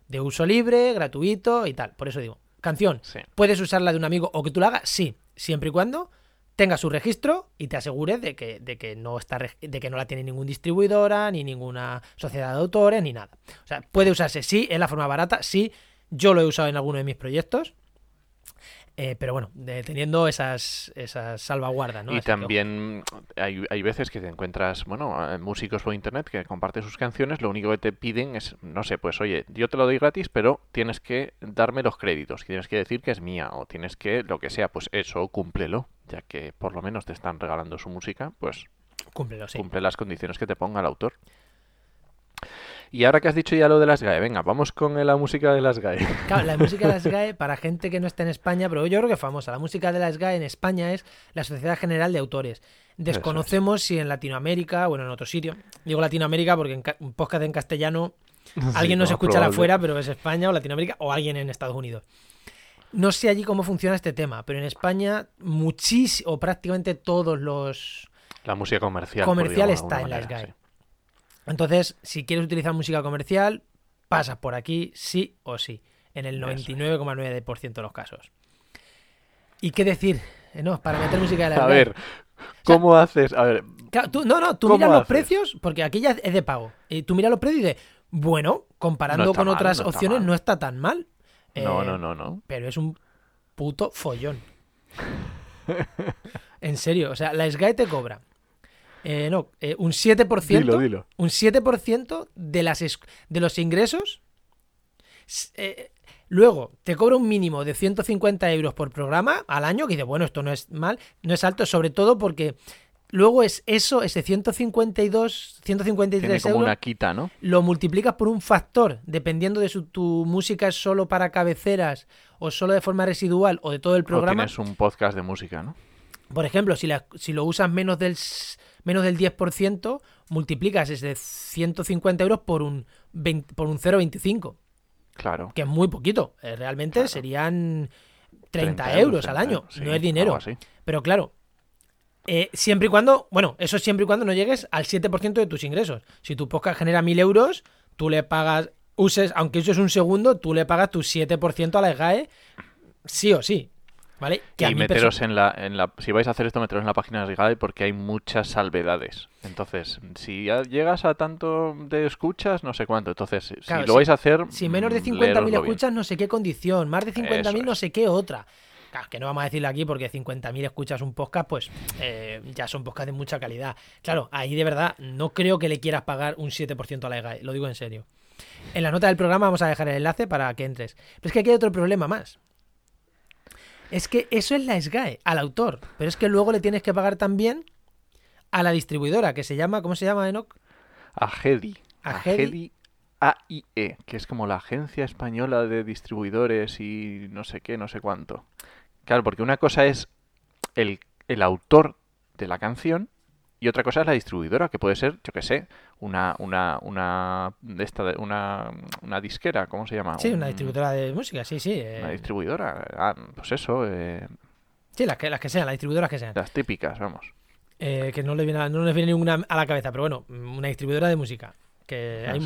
de 0.07 0.21
uso 0.21 0.47
libre, 0.47 0.91
gratuito 0.93 1.67
y 1.67 1.75
tal. 1.75 1.91
Por 1.95 2.07
eso 2.07 2.19
digo, 2.19 2.39
canción, 2.61 2.99
Sí. 3.03 3.19
¿puedes 3.35 3.59
usarla 3.59 3.91
de 3.91 3.97
un 3.97 4.05
amigo 4.05 4.29
o 4.33 4.43
que 4.43 4.51
tú 4.51 4.59
la 4.59 4.67
hagas? 4.67 4.89
Sí, 4.89 5.15
siempre 5.35 5.69
y 5.69 5.71
cuando 5.71 6.11
tenga 6.55 6.77
su 6.77 6.89
registro 6.89 7.49
y 7.57 7.67
te 7.69 7.77
asegures 7.77 8.19
de 8.21 8.35
que, 8.35 8.59
de 8.59 8.77
que 8.77 8.95
no 8.97 9.17
está 9.17 9.37
de 9.37 9.79
que 9.79 9.89
no 9.89 9.95
la 9.95 10.05
tiene 10.07 10.23
ningún 10.23 10.45
distribuidora, 10.45 11.31
ni 11.31 11.43
ninguna 11.45 12.01
sociedad 12.17 12.53
de 12.53 12.59
autores, 12.59 13.01
ni 13.01 13.13
nada. 13.13 13.29
O 13.63 13.67
sea, 13.67 13.81
puede 13.81 14.11
usarse, 14.11 14.43
sí, 14.43 14.67
es 14.69 14.77
la 14.77 14.89
forma 14.89 15.07
barata, 15.07 15.41
sí, 15.41 15.71
yo 16.09 16.33
lo 16.33 16.41
he 16.41 16.45
usado 16.45 16.67
en 16.67 16.75
alguno 16.75 16.97
de 16.97 17.05
mis 17.05 17.15
proyectos. 17.15 17.73
Eh, 19.01 19.15
pero 19.17 19.31
bueno, 19.31 19.49
teniendo 19.85 20.27
esas, 20.27 20.91
esas 20.93 21.41
salvaguardas, 21.41 22.03
¿no? 22.03 22.11
y 22.11 22.17
Así 22.17 22.25
que, 22.25 22.31
ojo. 22.33 22.41
también 22.41 23.03
hay, 23.37 23.63
hay 23.69 23.81
veces 23.81 24.11
que 24.11 24.19
te 24.19 24.27
encuentras, 24.27 24.83
bueno, 24.83 25.15
músicos 25.39 25.83
por 25.83 25.93
internet 25.93 26.27
que 26.29 26.43
comparten 26.43 26.83
sus 26.83 26.97
canciones, 26.97 27.41
lo 27.41 27.49
único 27.49 27.71
que 27.71 27.77
te 27.77 27.93
piden 27.93 28.35
es, 28.35 28.57
no 28.61 28.83
sé, 28.83 28.97
pues 28.97 29.21
oye, 29.21 29.45
yo 29.47 29.69
te 29.69 29.77
lo 29.77 29.85
doy 29.85 29.99
gratis, 29.99 30.27
pero 30.27 30.59
tienes 30.73 30.99
que 30.99 31.33
darme 31.39 31.81
los 31.81 31.95
créditos, 31.95 32.43
tienes 32.43 32.67
que 32.67 32.75
decir 32.75 33.01
que 33.01 33.11
es 33.11 33.21
mía, 33.21 33.49
o 33.53 33.65
tienes 33.65 33.95
que, 33.95 34.21
lo 34.23 34.37
que 34.39 34.49
sea, 34.49 34.67
pues 34.67 34.89
eso, 34.91 35.25
cúmplelo, 35.29 35.87
ya 36.09 36.21
que 36.21 36.51
por 36.51 36.73
lo 36.73 36.81
menos 36.81 37.05
te 37.05 37.13
están 37.13 37.39
regalando 37.39 37.77
su 37.77 37.87
música, 37.87 38.33
pues 38.37 38.65
Cúmplelo, 39.13 39.47
sí. 39.47 39.57
cumple 39.59 39.79
las 39.79 39.95
condiciones 39.95 40.37
que 40.37 40.45
te 40.45 40.57
ponga 40.57 40.81
el 40.81 40.85
autor. 40.85 41.13
Y 42.91 43.03
ahora 43.03 43.21
que 43.21 43.27
has 43.27 43.35
dicho 43.35 43.55
ya 43.55 43.67
lo 43.67 43.79
de 43.79 43.85
las 43.85 44.01
GAE, 44.01 44.19
venga, 44.19 44.41
vamos 44.41 44.71
con 44.71 45.05
la 45.05 45.15
música 45.15 45.53
de 45.53 45.61
las 45.61 45.79
GAE. 45.79 46.07
Claro, 46.27 46.45
la 46.45 46.57
música 46.57 46.87
de 46.87 46.93
las 46.93 47.05
GAE, 47.07 47.33
para 47.33 47.55
gente 47.55 47.89
que 47.91 47.99
no 47.99 48.07
está 48.07 48.23
en 48.23 48.29
España, 48.29 48.67
pero 48.67 48.85
yo 48.87 48.97
creo 48.99 49.07
que 49.07 49.13
es 49.13 49.19
famosa, 49.19 49.51
la 49.51 49.59
música 49.59 49.91
de 49.91 49.99
las 49.99 50.17
GAE 50.17 50.37
en 50.37 50.43
España 50.43 50.91
es 50.93 51.05
la 51.33 51.43
Sociedad 51.43 51.77
General 51.77 52.11
de 52.11 52.19
Autores. 52.19 52.61
Desconocemos 52.97 53.83
si 53.83 53.97
en 53.99 54.09
Latinoamérica 54.09 54.87
o 54.89 54.95
en 54.95 55.07
otro 55.07 55.25
sitio. 55.25 55.55
Digo 55.85 56.01
Latinoamérica 56.01 56.57
porque 56.57 56.73
en 56.73 56.83
un 56.99 57.13
podcast 57.13 57.43
en 57.43 57.51
castellano 57.51 58.13
alguien 58.75 58.99
no 58.99 59.05
se 59.05 59.13
escucha 59.13 59.45
afuera, 59.45 59.79
pero 59.79 59.97
es 59.97 60.07
España 60.07 60.49
o 60.49 60.51
Latinoamérica 60.51 60.95
o 60.99 61.13
alguien 61.13 61.37
en 61.37 61.49
Estados 61.49 61.75
Unidos. 61.75 62.03
No 62.91 63.11
sé 63.11 63.29
allí 63.29 63.43
cómo 63.43 63.63
funciona 63.63 63.95
este 63.95 64.13
tema, 64.13 64.43
pero 64.43 64.59
en 64.59 64.65
España 64.65 65.27
muchísimo, 65.37 66.31
o 66.31 66.39
prácticamente 66.39 66.95
todos 66.95 67.39
los... 67.39 68.09
La 68.45 68.55
música 68.55 68.79
comercial. 68.79 69.25
Comercial 69.25 69.69
está 69.69 70.01
en 70.01 70.09
las 70.09 70.27
GAE. 70.27 70.55
Entonces, 71.45 71.97
si 72.03 72.25
quieres 72.25 72.45
utilizar 72.45 72.73
música 72.73 73.01
comercial, 73.01 73.63
pasas 74.07 74.37
por 74.37 74.55
aquí 74.55 74.91
sí 74.95 75.37
o 75.43 75.57
sí, 75.57 75.81
en 76.13 76.25
el 76.25 76.41
99,9% 76.41 77.73
de 77.73 77.81
los 77.81 77.91
casos. 77.91 78.31
¿Y 79.61 79.71
qué 79.71 79.85
decir? 79.85 80.21
Eh, 80.53 80.63
no, 80.63 80.81
para 80.81 80.99
meter 80.99 81.19
música 81.19 81.49
de 81.49 81.55
la 81.55 81.63
A 81.63 81.67
ver, 81.67 81.95
¿cómo 82.63 82.95
haces? 82.95 83.33
A 83.33 83.43
ver. 83.43 83.63
no, 84.25 84.39
no, 84.39 84.57
tú 84.57 84.69
miras 84.69 84.89
los 84.89 85.07
precios, 85.07 85.57
porque 85.61 85.83
aquí 85.83 86.01
ya 86.01 86.11
es 86.11 86.33
de 86.33 86.41
pago. 86.41 86.71
Y 86.87 87.03
tú 87.03 87.15
miras 87.15 87.29
los 87.29 87.39
precios 87.39 87.61
y 87.61 87.65
dices, 87.65 87.81
bueno, 88.09 88.65
comparando 88.77 89.33
con 89.33 89.47
otras 89.47 89.79
opciones, 89.79 90.21
no 90.21 90.33
está 90.33 90.57
tan 90.59 90.79
mal. 90.79 91.07
no, 91.55 91.83
no, 91.83 91.95
eh, 91.95 91.99
no, 91.99 92.15
no. 92.15 92.41
Pero 92.47 92.67
es 92.67 92.77
un 92.77 92.97
puto 93.55 93.91
follón. 93.91 94.39
en 96.61 96.77
serio, 96.77 97.11
o 97.11 97.15
sea, 97.15 97.33
la 97.33 97.49
SGAE 97.49 97.73
te 97.73 97.87
cobra 97.87 98.21
eh, 99.03 99.29
no, 99.29 99.51
eh, 99.61 99.75
un 99.77 99.91
7%. 99.91 101.05
Un 101.17 101.29
7% 101.29 102.27
de, 102.35 102.63
las 102.63 102.99
de 103.29 103.39
los 103.39 103.57
ingresos. 103.57 104.21
Eh, 105.55 105.91
luego, 106.27 106.71
te 106.83 106.95
cobra 106.95 107.15
un 107.15 107.27
mínimo 107.27 107.63
de 107.63 107.73
150 107.73 108.51
euros 108.53 108.73
por 108.73 108.91
programa 108.91 109.43
al 109.47 109.63
año, 109.63 109.87
que 109.87 109.93
dice, 109.93 110.03
bueno, 110.03 110.25
esto 110.25 110.43
no 110.43 110.51
es 110.51 110.69
mal, 110.71 110.99
no 111.21 111.33
es 111.33 111.43
alto, 111.43 111.65
sobre 111.65 111.89
todo 111.89 112.17
porque 112.17 112.55
luego 113.11 113.43
es 113.43 113.63
eso, 113.65 114.03
ese 114.03 114.21
152, 114.21 115.59
153 115.63 116.41
como 116.43 116.53
euros. 116.53 116.65
una 116.65 116.75
quita, 116.75 117.13
¿no? 117.13 117.31
Lo 117.41 117.61
multiplicas 117.61 118.15
por 118.15 118.27
un 118.27 118.41
factor, 118.41 118.99
dependiendo 119.03 119.61
de 119.61 119.69
si 119.69 119.81
tu 119.83 120.25
música 120.25 120.67
es 120.67 120.75
solo 120.75 121.07
para 121.07 121.31
cabeceras 121.31 122.07
o 122.39 122.51
solo 122.51 122.73
de 122.73 122.81
forma 122.81 123.05
residual 123.05 123.59
o 123.61 123.71
de 123.71 123.79
todo 123.79 123.95
el 123.95 124.03
programa. 124.03 124.43
O 124.43 124.45
tienes 124.45 124.59
un 124.59 124.75
podcast 124.75 125.15
de 125.15 125.21
música, 125.21 125.63
¿no? 125.63 125.75
Por 126.33 126.45
ejemplo, 126.45 126.75
si, 126.75 126.89
si 127.15 127.33
lo 127.33 127.43
usas 127.43 127.71
menos 127.71 127.97
del 127.97 128.15
menos 128.89 129.03
del 129.03 129.17
10%, 129.17 130.01
multiplicas 130.29 130.89
ese 130.89 131.15
150 131.15 132.23
euros 132.23 132.39
por 132.39 132.61
un, 132.61 132.85
por 133.55 133.67
un 133.67 133.77
0,25. 133.77 134.55
Claro. 135.13 135.51
Que 135.53 135.61
es 135.61 135.67
muy 135.67 135.87
poquito. 135.87 136.35
Eh, 136.41 136.55
realmente 136.55 137.07
serían 137.07 137.89
30, 138.51 138.99
euros, 138.99 139.25
al 139.25 139.37
año. 139.37 139.65
no 139.81 139.93
es 139.93 140.01
dinero. 140.01 140.39
Pero 140.85 141.03
claro, 141.03 141.33
eh, 142.25 142.49
siempre 142.53 142.87
y 142.87 142.89
cuando, 142.89 143.27
bueno, 143.31 143.55
eso 143.59 143.79
siempre 143.79 144.03
y 144.03 144.07
cuando 144.07 144.25
no 144.25 144.33
llegues 144.33 144.67
al 144.71 144.85
7% 144.85 145.33
de 145.33 145.47
tus 145.47 145.63
ingresos. 145.63 146.03
Si 146.21 146.35
tu 146.35 146.49
podcast 146.49 146.79
genera 146.79 147.01
1000 147.01 147.19
euros, 147.19 147.63
tú 147.95 148.09
le 148.09 148.23
pagas, 148.23 148.71
uses, 148.95 149.31
aunque 149.35 149.59
eso 149.59 149.71
es 149.71 149.77
un 149.77 149.89
segundo, 149.89 150.37
tú 150.37 150.53
le 150.53 150.65
pagas 150.65 150.89
tu 150.89 150.99
7% 150.99 151.75
a 151.75 151.81
la 151.81 151.93
SGAE, 151.93 152.29
sí 153.05 153.33
o 153.33 153.41
sí. 153.41 153.71
¿Vale? 154.19 154.41
y 154.57 154.75
meteros 154.75 155.21
en, 155.21 155.35
la, 155.35 155.53
en 155.57 155.77
la... 155.77 155.91
Si 155.99 156.11
vais 156.11 156.27
a 156.27 156.31
hacer 156.31 156.45
esto, 156.45 156.59
meteros 156.59 156.81
en 156.81 156.87
la 156.87 156.93
página 156.93 157.25
de 157.25 157.33
Sgade 157.33 157.55
porque 157.55 157.85
hay 157.85 157.93
muchas 157.93 158.47
salvedades. 158.49 159.29
Entonces, 159.43 159.99
si 160.15 160.45
llegas 160.69 161.05
a 161.05 161.13
tanto 161.13 161.75
de 161.87 162.05
escuchas, 162.05 162.63
no 162.63 162.73
sé 162.73 162.85
cuánto. 162.85 163.11
Entonces, 163.11 163.45
si 163.45 163.73
lo 163.85 163.95
vais 163.95 164.09
a 164.09 164.13
hacer... 164.13 164.45
Si 164.49 164.67
menos 164.67 164.93
de 164.93 165.01
50.000 165.01 165.53
escuchas, 165.53 165.93
no 165.93 166.03
sé 166.03 166.17
qué 166.17 166.27
condición. 166.27 166.89
Más 166.89 167.05
de 167.05 167.13
50.000, 167.13 167.63
no 167.63 167.75
sé 167.75 167.91
qué 167.91 168.07
otra. 168.07 168.45
Claro, 168.91 169.07
que 169.09 169.19
no 169.19 169.27
vamos 169.27 169.41
a 169.41 169.43
decirlo 169.45 169.67
aquí 169.67 169.85
porque 169.85 170.11
50.000 170.11 170.65
escuchas 170.65 171.01
un 171.01 171.13
podcast, 171.13 171.47
pues 171.47 171.69
eh, 171.99 172.41
ya 172.55 172.67
son 172.67 172.83
podcasts 172.83 173.07
de 173.07 173.11
mucha 173.11 173.39
calidad. 173.39 173.75
Claro, 174.01 174.29
ahí 174.31 174.55
de 174.55 174.63
verdad 174.63 174.95
no 174.97 175.29
creo 175.29 175.59
que 175.59 175.69
le 175.69 175.79
quieras 175.79 176.03
pagar 176.03 176.35
un 176.37 176.49
7% 176.49 177.05
a 177.05 177.09
la 177.09 177.17
EGAE, 177.19 177.43
lo 177.43 177.53
digo 177.53 177.67
en 177.67 177.75
serio. 177.75 178.05
En 178.73 178.83
la 178.83 178.91
nota 178.91 179.07
del 179.07 179.17
programa 179.17 179.47
vamos 179.47 179.61
a 179.61 179.67
dejar 179.67 179.89
el 179.89 179.97
enlace 179.97 180.27
para 180.27 180.53
que 180.55 180.65
entres. 180.65 180.95
Pero 180.95 181.27
es 181.27 181.31
que 181.33 181.39
aquí 181.39 181.49
hay 181.49 181.55
otro 181.55 181.71
problema 181.71 182.07
más. 182.07 182.39
Es 183.91 184.07
que 184.07 184.27
eso 184.31 184.55
es 184.55 184.65
la 184.65 184.79
SGAE, 184.79 185.19
al 185.23 185.39
autor. 185.39 185.79
Pero 185.97 186.09
es 186.09 186.17
que 186.17 186.29
luego 186.29 186.51
le 186.51 186.59
tienes 186.59 186.83
que 186.83 186.93
pagar 186.93 187.15
también 187.15 187.65
a 188.51 188.63
la 188.63 188.71
distribuidora, 188.71 189.33
que 189.33 189.43
se 189.43 189.55
llama, 189.55 189.81
¿cómo 189.81 189.95
se 189.95 190.05
llama, 190.05 190.29
Enoch? 190.29 190.55
Agedi. 191.13 191.77
Agedi. 192.03 192.71
AIE, 193.21 193.97
que 194.05 194.15
es 194.15 194.25
como 194.27 194.47
la 194.47 194.55
Agencia 194.55 195.03
Española 195.03 195.65
de 195.65 195.83
Distribuidores 195.83 196.79
y 196.79 197.27
no 197.31 197.43
sé 197.43 197.59
qué, 197.59 197.77
no 197.77 197.89
sé 197.89 197.99
cuánto. 197.99 198.45
Claro, 199.03 199.23
porque 199.23 199.43
una 199.43 199.57
cosa 199.57 199.85
es 199.85 200.07
el, 200.75 200.99
el 201.27 201.41
autor 201.41 201.97
de 202.37 202.47
la 202.47 202.59
canción 202.59 203.09
y 203.59 203.67
otra 203.67 203.83
cosa 203.83 204.01
es 204.01 204.07
la 204.07 204.13
distribuidora, 204.13 204.69
que 204.69 204.79
puede 204.79 204.95
ser, 204.95 205.19
yo 205.23 205.33
qué 205.33 205.41
sé, 205.41 205.67
una, 205.99 206.35
una, 206.39 206.79
una, 206.81 207.53
de 207.61 207.83
esta, 207.83 208.03
una, 208.17 208.71
una 209.01 209.19
disquera, 209.19 209.67
¿cómo 209.67 209.85
se 209.85 209.95
llama? 209.95 210.17
Sí, 210.17 210.31
una 210.31 210.47
distribuidora 210.47 210.91
de 210.91 211.11
música, 211.13 211.43
sí, 211.43 211.59
sí. 211.59 211.73
Una 211.73 212.09
eh. 212.09 212.13
distribuidora, 212.13 212.87
ah, 212.97 213.15
pues 213.35 213.51
eso. 213.51 213.85
Eh... 213.85 214.25
Sí, 214.91 215.05
las 215.05 215.17
que, 215.17 215.29
las 215.29 215.41
que 215.41 215.49
sean, 215.49 215.65
las 215.65 215.73
distribuidoras 215.73 216.09
que 216.09 216.19
sean. 216.19 216.33
Las 216.35 216.51
típicas, 216.51 216.97
vamos. 216.99 217.33
Eh, 217.79 218.11
que 218.13 218.23
no 218.23 218.33
les, 218.35 218.45
viene, 218.45 218.69
no 218.69 218.83
les 218.83 218.95
viene 218.95 219.11
ninguna 219.11 219.45
a 219.47 219.55
la 219.57 219.65
cabeza, 219.65 219.91
pero 219.91 220.03
bueno, 220.03 220.25
una 220.29 220.69
distribuidora 220.69 221.09
de 221.09 221.15
música. 221.17 221.53
Que 221.85 222.27
hay, 222.29 222.39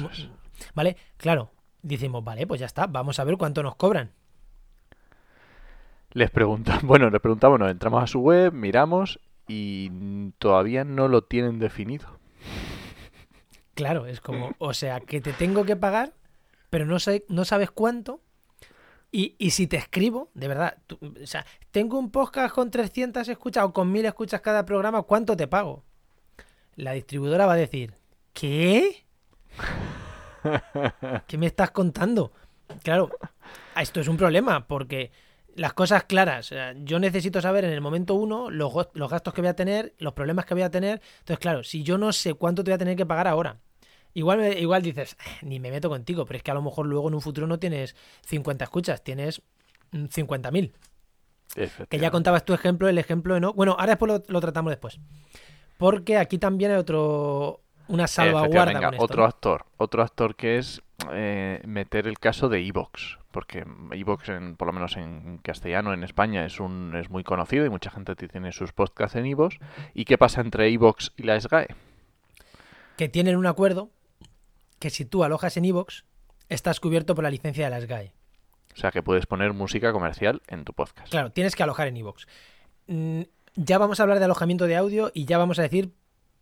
Vale, 0.74 0.98
claro, 1.18 1.52
decimos, 1.82 2.24
vale, 2.24 2.48
pues 2.48 2.60
ya 2.60 2.66
está, 2.66 2.88
vamos 2.88 3.20
a 3.20 3.24
ver 3.24 3.38
cuánto 3.38 3.62
nos 3.62 3.76
cobran. 3.76 4.12
Les 6.12 6.32
preguntamos, 6.32 6.84
bueno, 6.88 7.10
les 7.12 7.22
preguntamos, 7.22 7.60
nos 7.60 7.70
entramos 7.70 8.04
a 8.04 8.08
su 8.08 8.20
web, 8.20 8.52
miramos 8.54 9.20
y 9.48 10.32
todavía 10.40 10.84
no 10.84 11.08
lo 11.08 11.24
tienen 11.24 11.60
definido. 11.60 12.20
Claro, 13.74 14.06
es 14.06 14.22
como, 14.22 14.54
o 14.60 14.74
sea, 14.74 15.00
que 15.00 15.20
te 15.20 15.34
tengo 15.34 15.66
que 15.66 15.76
pagar, 15.76 16.14
pero 16.70 16.86
no, 16.86 17.00
sé, 17.00 17.26
no 17.28 17.44
sabes 17.44 17.72
cuánto. 17.72 18.22
Y, 19.12 19.36
y 19.38 19.52
si 19.52 19.68
te 19.68 19.78
escribo, 19.78 20.32
de 20.34 20.48
verdad, 20.48 20.78
o 21.02 21.26
sea, 21.26 21.46
tengo 21.72 22.00
un 22.00 22.12
podcast 22.12 22.54
con 22.54 22.72
300 22.72 23.28
escuchas 23.28 23.64
o 23.64 23.74
con 23.74 23.92
1000 23.92 24.06
escuchas 24.06 24.42
cada 24.42 24.66
programa, 24.66 25.04
¿cuánto 25.04 25.36
te 25.38 25.48
pago? 25.48 25.84
La 26.76 26.94
distribuidora 26.94 27.46
va 27.46 27.54
a 27.54 27.58
decir, 27.58 27.94
¿qué? 28.34 29.06
¿Qué 31.28 31.38
me 31.38 31.46
estás 31.46 31.72
contando? 31.72 32.34
Claro, 32.84 33.10
esto 33.80 34.00
es 34.00 34.08
un 34.08 34.18
problema 34.18 34.68
porque 34.68 35.12
las 35.56 35.74
cosas 35.74 36.04
claras. 36.06 36.54
yo 36.78 37.00
necesito 37.00 37.42
saber 37.42 37.66
en 37.66 37.72
el 37.72 37.82
momento 37.82 38.16
uno 38.16 38.50
los, 38.50 38.74
los, 38.94 39.10
gastos 39.10 39.34
que 39.34 39.42
voy 39.42 39.50
a 39.50 39.56
tener, 39.56 39.94
los 40.00 40.14
problemas 40.14 40.46
que 40.46 40.54
voy 40.54 40.64
a 40.64 40.72
tener. 40.72 41.02
Entonces, 41.20 41.40
claro, 41.40 41.64
si 41.64 41.84
yo 41.84 41.98
no 41.98 42.12
sé 42.14 42.34
cuánto 42.34 42.64
te 42.64 42.72
voy 42.72 42.76
a 42.76 42.80
tener 42.80 42.96
que 42.96 43.06
pagar 43.06 43.28
ahora, 43.28 43.58
igual, 44.14 44.58
igual 44.58 44.82
dices, 44.82 45.14
eh, 45.14 45.46
ni 45.46 45.60
me 45.60 45.72
meto 45.72 45.90
contigo, 45.90 46.26
pero 46.26 46.38
es 46.38 46.44
que 46.44 46.52
a 46.52 46.56
lo 46.56 46.62
mejor 46.62 46.88
luego 46.88 47.08
en 47.08 47.16
un 47.16 47.22
futuro 47.22 47.48
no 47.48 47.60
tienes 47.60 47.96
50 48.26 48.64
escuchas, 48.64 49.04
tienes 49.04 49.42
50.000. 49.92 50.72
Que 51.90 52.00
ya 52.00 52.10
contabas 52.10 52.46
tu 52.46 52.54
ejemplo, 52.54 52.90
el 52.90 52.98
ejemplo 52.98 53.36
de 53.36 53.40
no. 53.40 53.54
Bueno, 53.54 53.74
ahora 53.74 53.96
después 53.96 54.24
lo, 54.28 54.42
tratamos 54.42 54.72
después. 54.72 55.00
Porque 55.78 56.18
aquí 56.18 56.38
también 56.38 56.72
hay 56.72 56.78
otro. 56.78 57.62
Una 57.88 58.08
salvaguarda. 58.08 58.92
otro 58.98 59.26
actor. 59.26 59.66
Otro 59.78 60.02
actor 60.02 60.36
que 60.36 60.58
es 60.58 60.82
eh, 61.12 61.62
meter 61.66 62.08
el 62.08 62.20
caso 62.20 62.50
de 62.50 62.66
Evox 62.66 63.18
porque 63.34 63.66
Evox, 63.92 64.30
por 64.58 64.68
lo 64.68 64.74
menos 64.74 64.96
en 64.96 65.40
castellano, 65.40 65.92
en 65.92 66.04
España, 66.04 66.46
es, 66.46 66.60
un, 66.60 66.96
es 66.96 67.10
muy 67.10 67.24
conocido 67.24 67.66
y 67.66 67.70
mucha 67.70 67.90
gente 67.90 68.16
tiene 68.16 68.52
sus 68.52 68.72
podcasts 68.74 69.18
en 69.18 69.26
Evox. 69.26 69.58
¿Y 69.96 70.06
qué 70.06 70.20
pasa 70.20 70.40
entre 70.40 70.72
Evox 70.72 71.12
y 71.18 71.24
la 71.24 71.42
SGAE? 71.42 71.76
Que 72.96 73.10
tienen 73.10 73.36
un 73.36 73.48
acuerdo 73.48 73.90
que 74.78 74.92
si 74.92 75.04
tú 75.04 75.24
alojas 75.24 75.58
en 75.58 75.66
Evox, 75.66 76.06
estás 76.48 76.80
cubierto 76.80 77.16
por 77.16 77.24
la 77.24 77.32
licencia 77.32 77.66
de 77.66 77.72
la 77.72 77.82
SGAE. 77.82 78.14
O 78.72 78.78
sea 78.78 78.92
que 78.92 79.02
puedes 79.02 79.26
poner 79.26 79.52
música 79.54 79.92
comercial 79.92 80.44
en 80.48 80.64
tu 80.64 80.74
podcast. 80.74 81.10
Claro, 81.10 81.32
tienes 81.32 81.56
que 81.56 81.64
alojar 81.64 81.88
en 81.88 81.98
Evox. 81.98 82.28
Mm, 82.86 83.22
ya 83.56 83.80
vamos 83.80 84.00
a 84.00 84.04
hablar 84.04 84.20
de 84.20 84.26
alojamiento 84.26 84.68
de 84.68 84.76
audio 84.76 85.12
y 85.14 85.26
ya 85.26 85.40
vamos 85.40 85.58
a 85.58 85.64
decir 85.64 85.92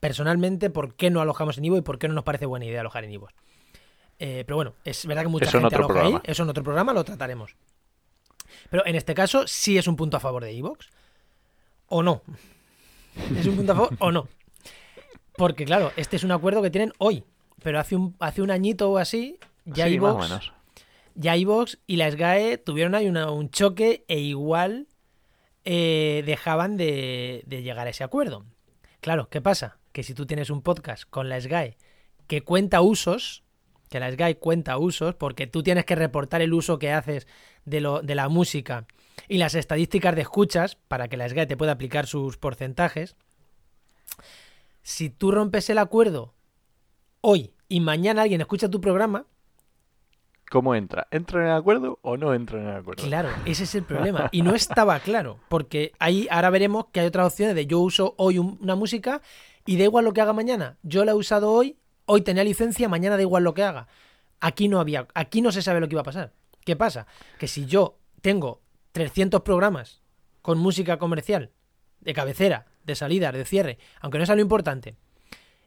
personalmente 0.01 0.69
por 0.69 0.95
qué 0.95 1.09
no 1.09 1.21
alojamos 1.21 1.57
en 1.57 1.65
Evox 1.65 1.79
y 1.79 1.83
por 1.83 1.99
qué 1.99 2.09
no 2.09 2.15
nos 2.15 2.25
parece 2.25 2.45
buena 2.45 2.65
idea 2.65 2.81
alojar 2.81 3.05
en 3.05 3.11
Evox. 3.11 3.33
Eh, 4.23 4.43
pero 4.45 4.57
bueno, 4.57 4.75
es 4.85 5.03
verdad 5.07 5.23
que 5.23 5.29
mucha 5.29 5.49
gente 5.49 5.75
aloja 5.75 6.01
ahí. 6.01 6.15
Eso 6.23 6.43
en 6.43 6.49
otro 6.49 6.63
programa 6.63 6.93
lo 6.93 7.03
trataremos. 7.03 7.55
Pero 8.69 8.85
en 8.85 8.95
este 8.95 9.15
caso, 9.15 9.47
sí 9.47 9.79
es 9.79 9.87
un 9.87 9.95
punto 9.95 10.15
a 10.15 10.19
favor 10.19 10.43
de 10.43 10.55
Evox. 10.55 10.89
¿O 11.87 12.03
no? 12.03 12.21
¿Es 13.35 13.47
un 13.47 13.55
punto 13.55 13.71
a 13.71 13.75
favor 13.75 13.97
o 13.97 14.11
no? 14.11 14.27
Porque, 15.37 15.65
claro, 15.65 15.91
este 15.95 16.17
es 16.17 16.23
un 16.23 16.31
acuerdo 16.31 16.61
que 16.61 16.69
tienen 16.69 16.93
hoy. 16.99 17.23
Pero 17.63 17.79
hace 17.79 17.95
un, 17.95 18.15
hace 18.19 18.43
un 18.43 18.51
añito 18.51 18.91
o 18.91 18.99
así, 18.99 19.39
ya 19.65 19.87
sí, 19.87 19.99
Ya 21.15 21.35
Evox 21.35 21.79
y 21.87 21.95
la 21.95 22.11
SGAE 22.11 22.59
tuvieron 22.59 22.93
ahí 22.93 23.09
un 23.09 23.49
choque 23.49 24.05
e 24.07 24.19
igual 24.19 24.87
eh, 25.65 26.21
dejaban 26.27 26.77
de, 26.77 27.41
de 27.47 27.63
llegar 27.63 27.87
a 27.87 27.89
ese 27.89 28.03
acuerdo. 28.03 28.45
Claro, 28.99 29.29
¿qué 29.29 29.41
pasa? 29.41 29.79
Que 29.91 30.03
si 30.03 30.13
tú 30.13 30.27
tienes 30.27 30.51
un 30.51 30.61
podcast 30.61 31.05
con 31.09 31.27
la 31.27 31.41
SGAE 31.41 31.75
que 32.27 32.43
cuenta 32.43 32.81
usos, 32.81 33.43
que 33.91 33.99
la 33.99 34.09
SGAE 34.09 34.37
cuenta 34.37 34.77
usos, 34.77 35.15
porque 35.15 35.47
tú 35.47 35.63
tienes 35.63 35.83
que 35.83 35.95
reportar 35.95 36.41
el 36.41 36.53
uso 36.53 36.79
que 36.79 36.93
haces 36.93 37.27
de, 37.65 37.81
lo, 37.81 38.01
de 38.01 38.15
la 38.15 38.29
música 38.29 38.87
y 39.27 39.37
las 39.37 39.53
estadísticas 39.53 40.15
de 40.15 40.21
escuchas 40.21 40.77
para 40.87 41.09
que 41.09 41.17
la 41.17 41.27
SGAE 41.27 41.45
te 41.45 41.57
pueda 41.57 41.73
aplicar 41.73 42.07
sus 42.07 42.37
porcentajes. 42.37 43.17
Si 44.81 45.09
tú 45.09 45.31
rompes 45.31 45.69
el 45.69 45.77
acuerdo 45.77 46.33
hoy 47.19 47.53
y 47.67 47.81
mañana 47.81 48.21
alguien 48.21 48.39
escucha 48.39 48.69
tu 48.69 48.79
programa, 48.79 49.25
¿Cómo 50.49 50.75
entra? 50.75 51.07
¿Entra 51.11 51.39
en 51.39 51.47
el 51.47 51.53
acuerdo 51.53 51.99
o 52.01 52.17
no 52.17 52.33
entra 52.33 52.59
en 52.59 52.67
el 52.67 52.75
acuerdo? 52.75 53.05
Claro, 53.05 53.29
ese 53.45 53.63
es 53.63 53.75
el 53.75 53.83
problema. 53.83 54.27
Y 54.33 54.41
no 54.41 54.53
estaba 54.53 54.99
claro, 54.99 55.39
porque 55.47 55.93
ahí 55.97 56.27
ahora 56.29 56.49
veremos 56.49 56.87
que 56.91 56.99
hay 56.99 57.07
otras 57.07 57.27
opciones 57.27 57.55
de 57.55 57.67
yo 57.67 57.79
uso 57.79 58.15
hoy 58.17 58.37
una 58.37 58.75
música 58.75 59.21
y 59.65 59.77
da 59.77 59.85
igual 59.85 60.03
lo 60.03 60.11
que 60.11 60.19
haga 60.19 60.33
mañana. 60.33 60.77
Yo 60.83 61.05
la 61.05 61.11
he 61.11 61.15
usado 61.15 61.51
hoy, 61.51 61.77
hoy 62.05 62.21
tenía 62.21 62.43
licencia, 62.43 62.89
mañana 62.89 63.15
da 63.15 63.21
igual 63.21 63.43
lo 63.43 63.53
que 63.53 63.63
haga. 63.63 63.87
Aquí 64.39 64.67
no 64.67 64.79
había, 64.79 65.07
aquí 65.13 65.41
no 65.41 65.51
se 65.51 65.61
sabe 65.61 65.79
lo 65.79 65.87
que 65.87 65.95
iba 65.95 66.01
a 66.01 66.05
pasar. 66.05 66.33
¿Qué 66.65 66.75
pasa? 66.75 67.07
Que 67.39 67.47
si 67.47 67.65
yo 67.65 67.97
tengo 68.21 68.61
300 68.91 69.41
programas 69.41 70.01
con 70.41 70.57
música 70.57 70.97
comercial, 70.97 71.51
de 71.99 72.13
cabecera, 72.13 72.65
de 72.83 72.95
salida, 72.95 73.31
de 73.31 73.45
cierre, 73.45 73.77
aunque 73.99 74.17
no 74.17 74.25
sea 74.25 74.35
lo 74.35 74.41
importante, 74.41 74.95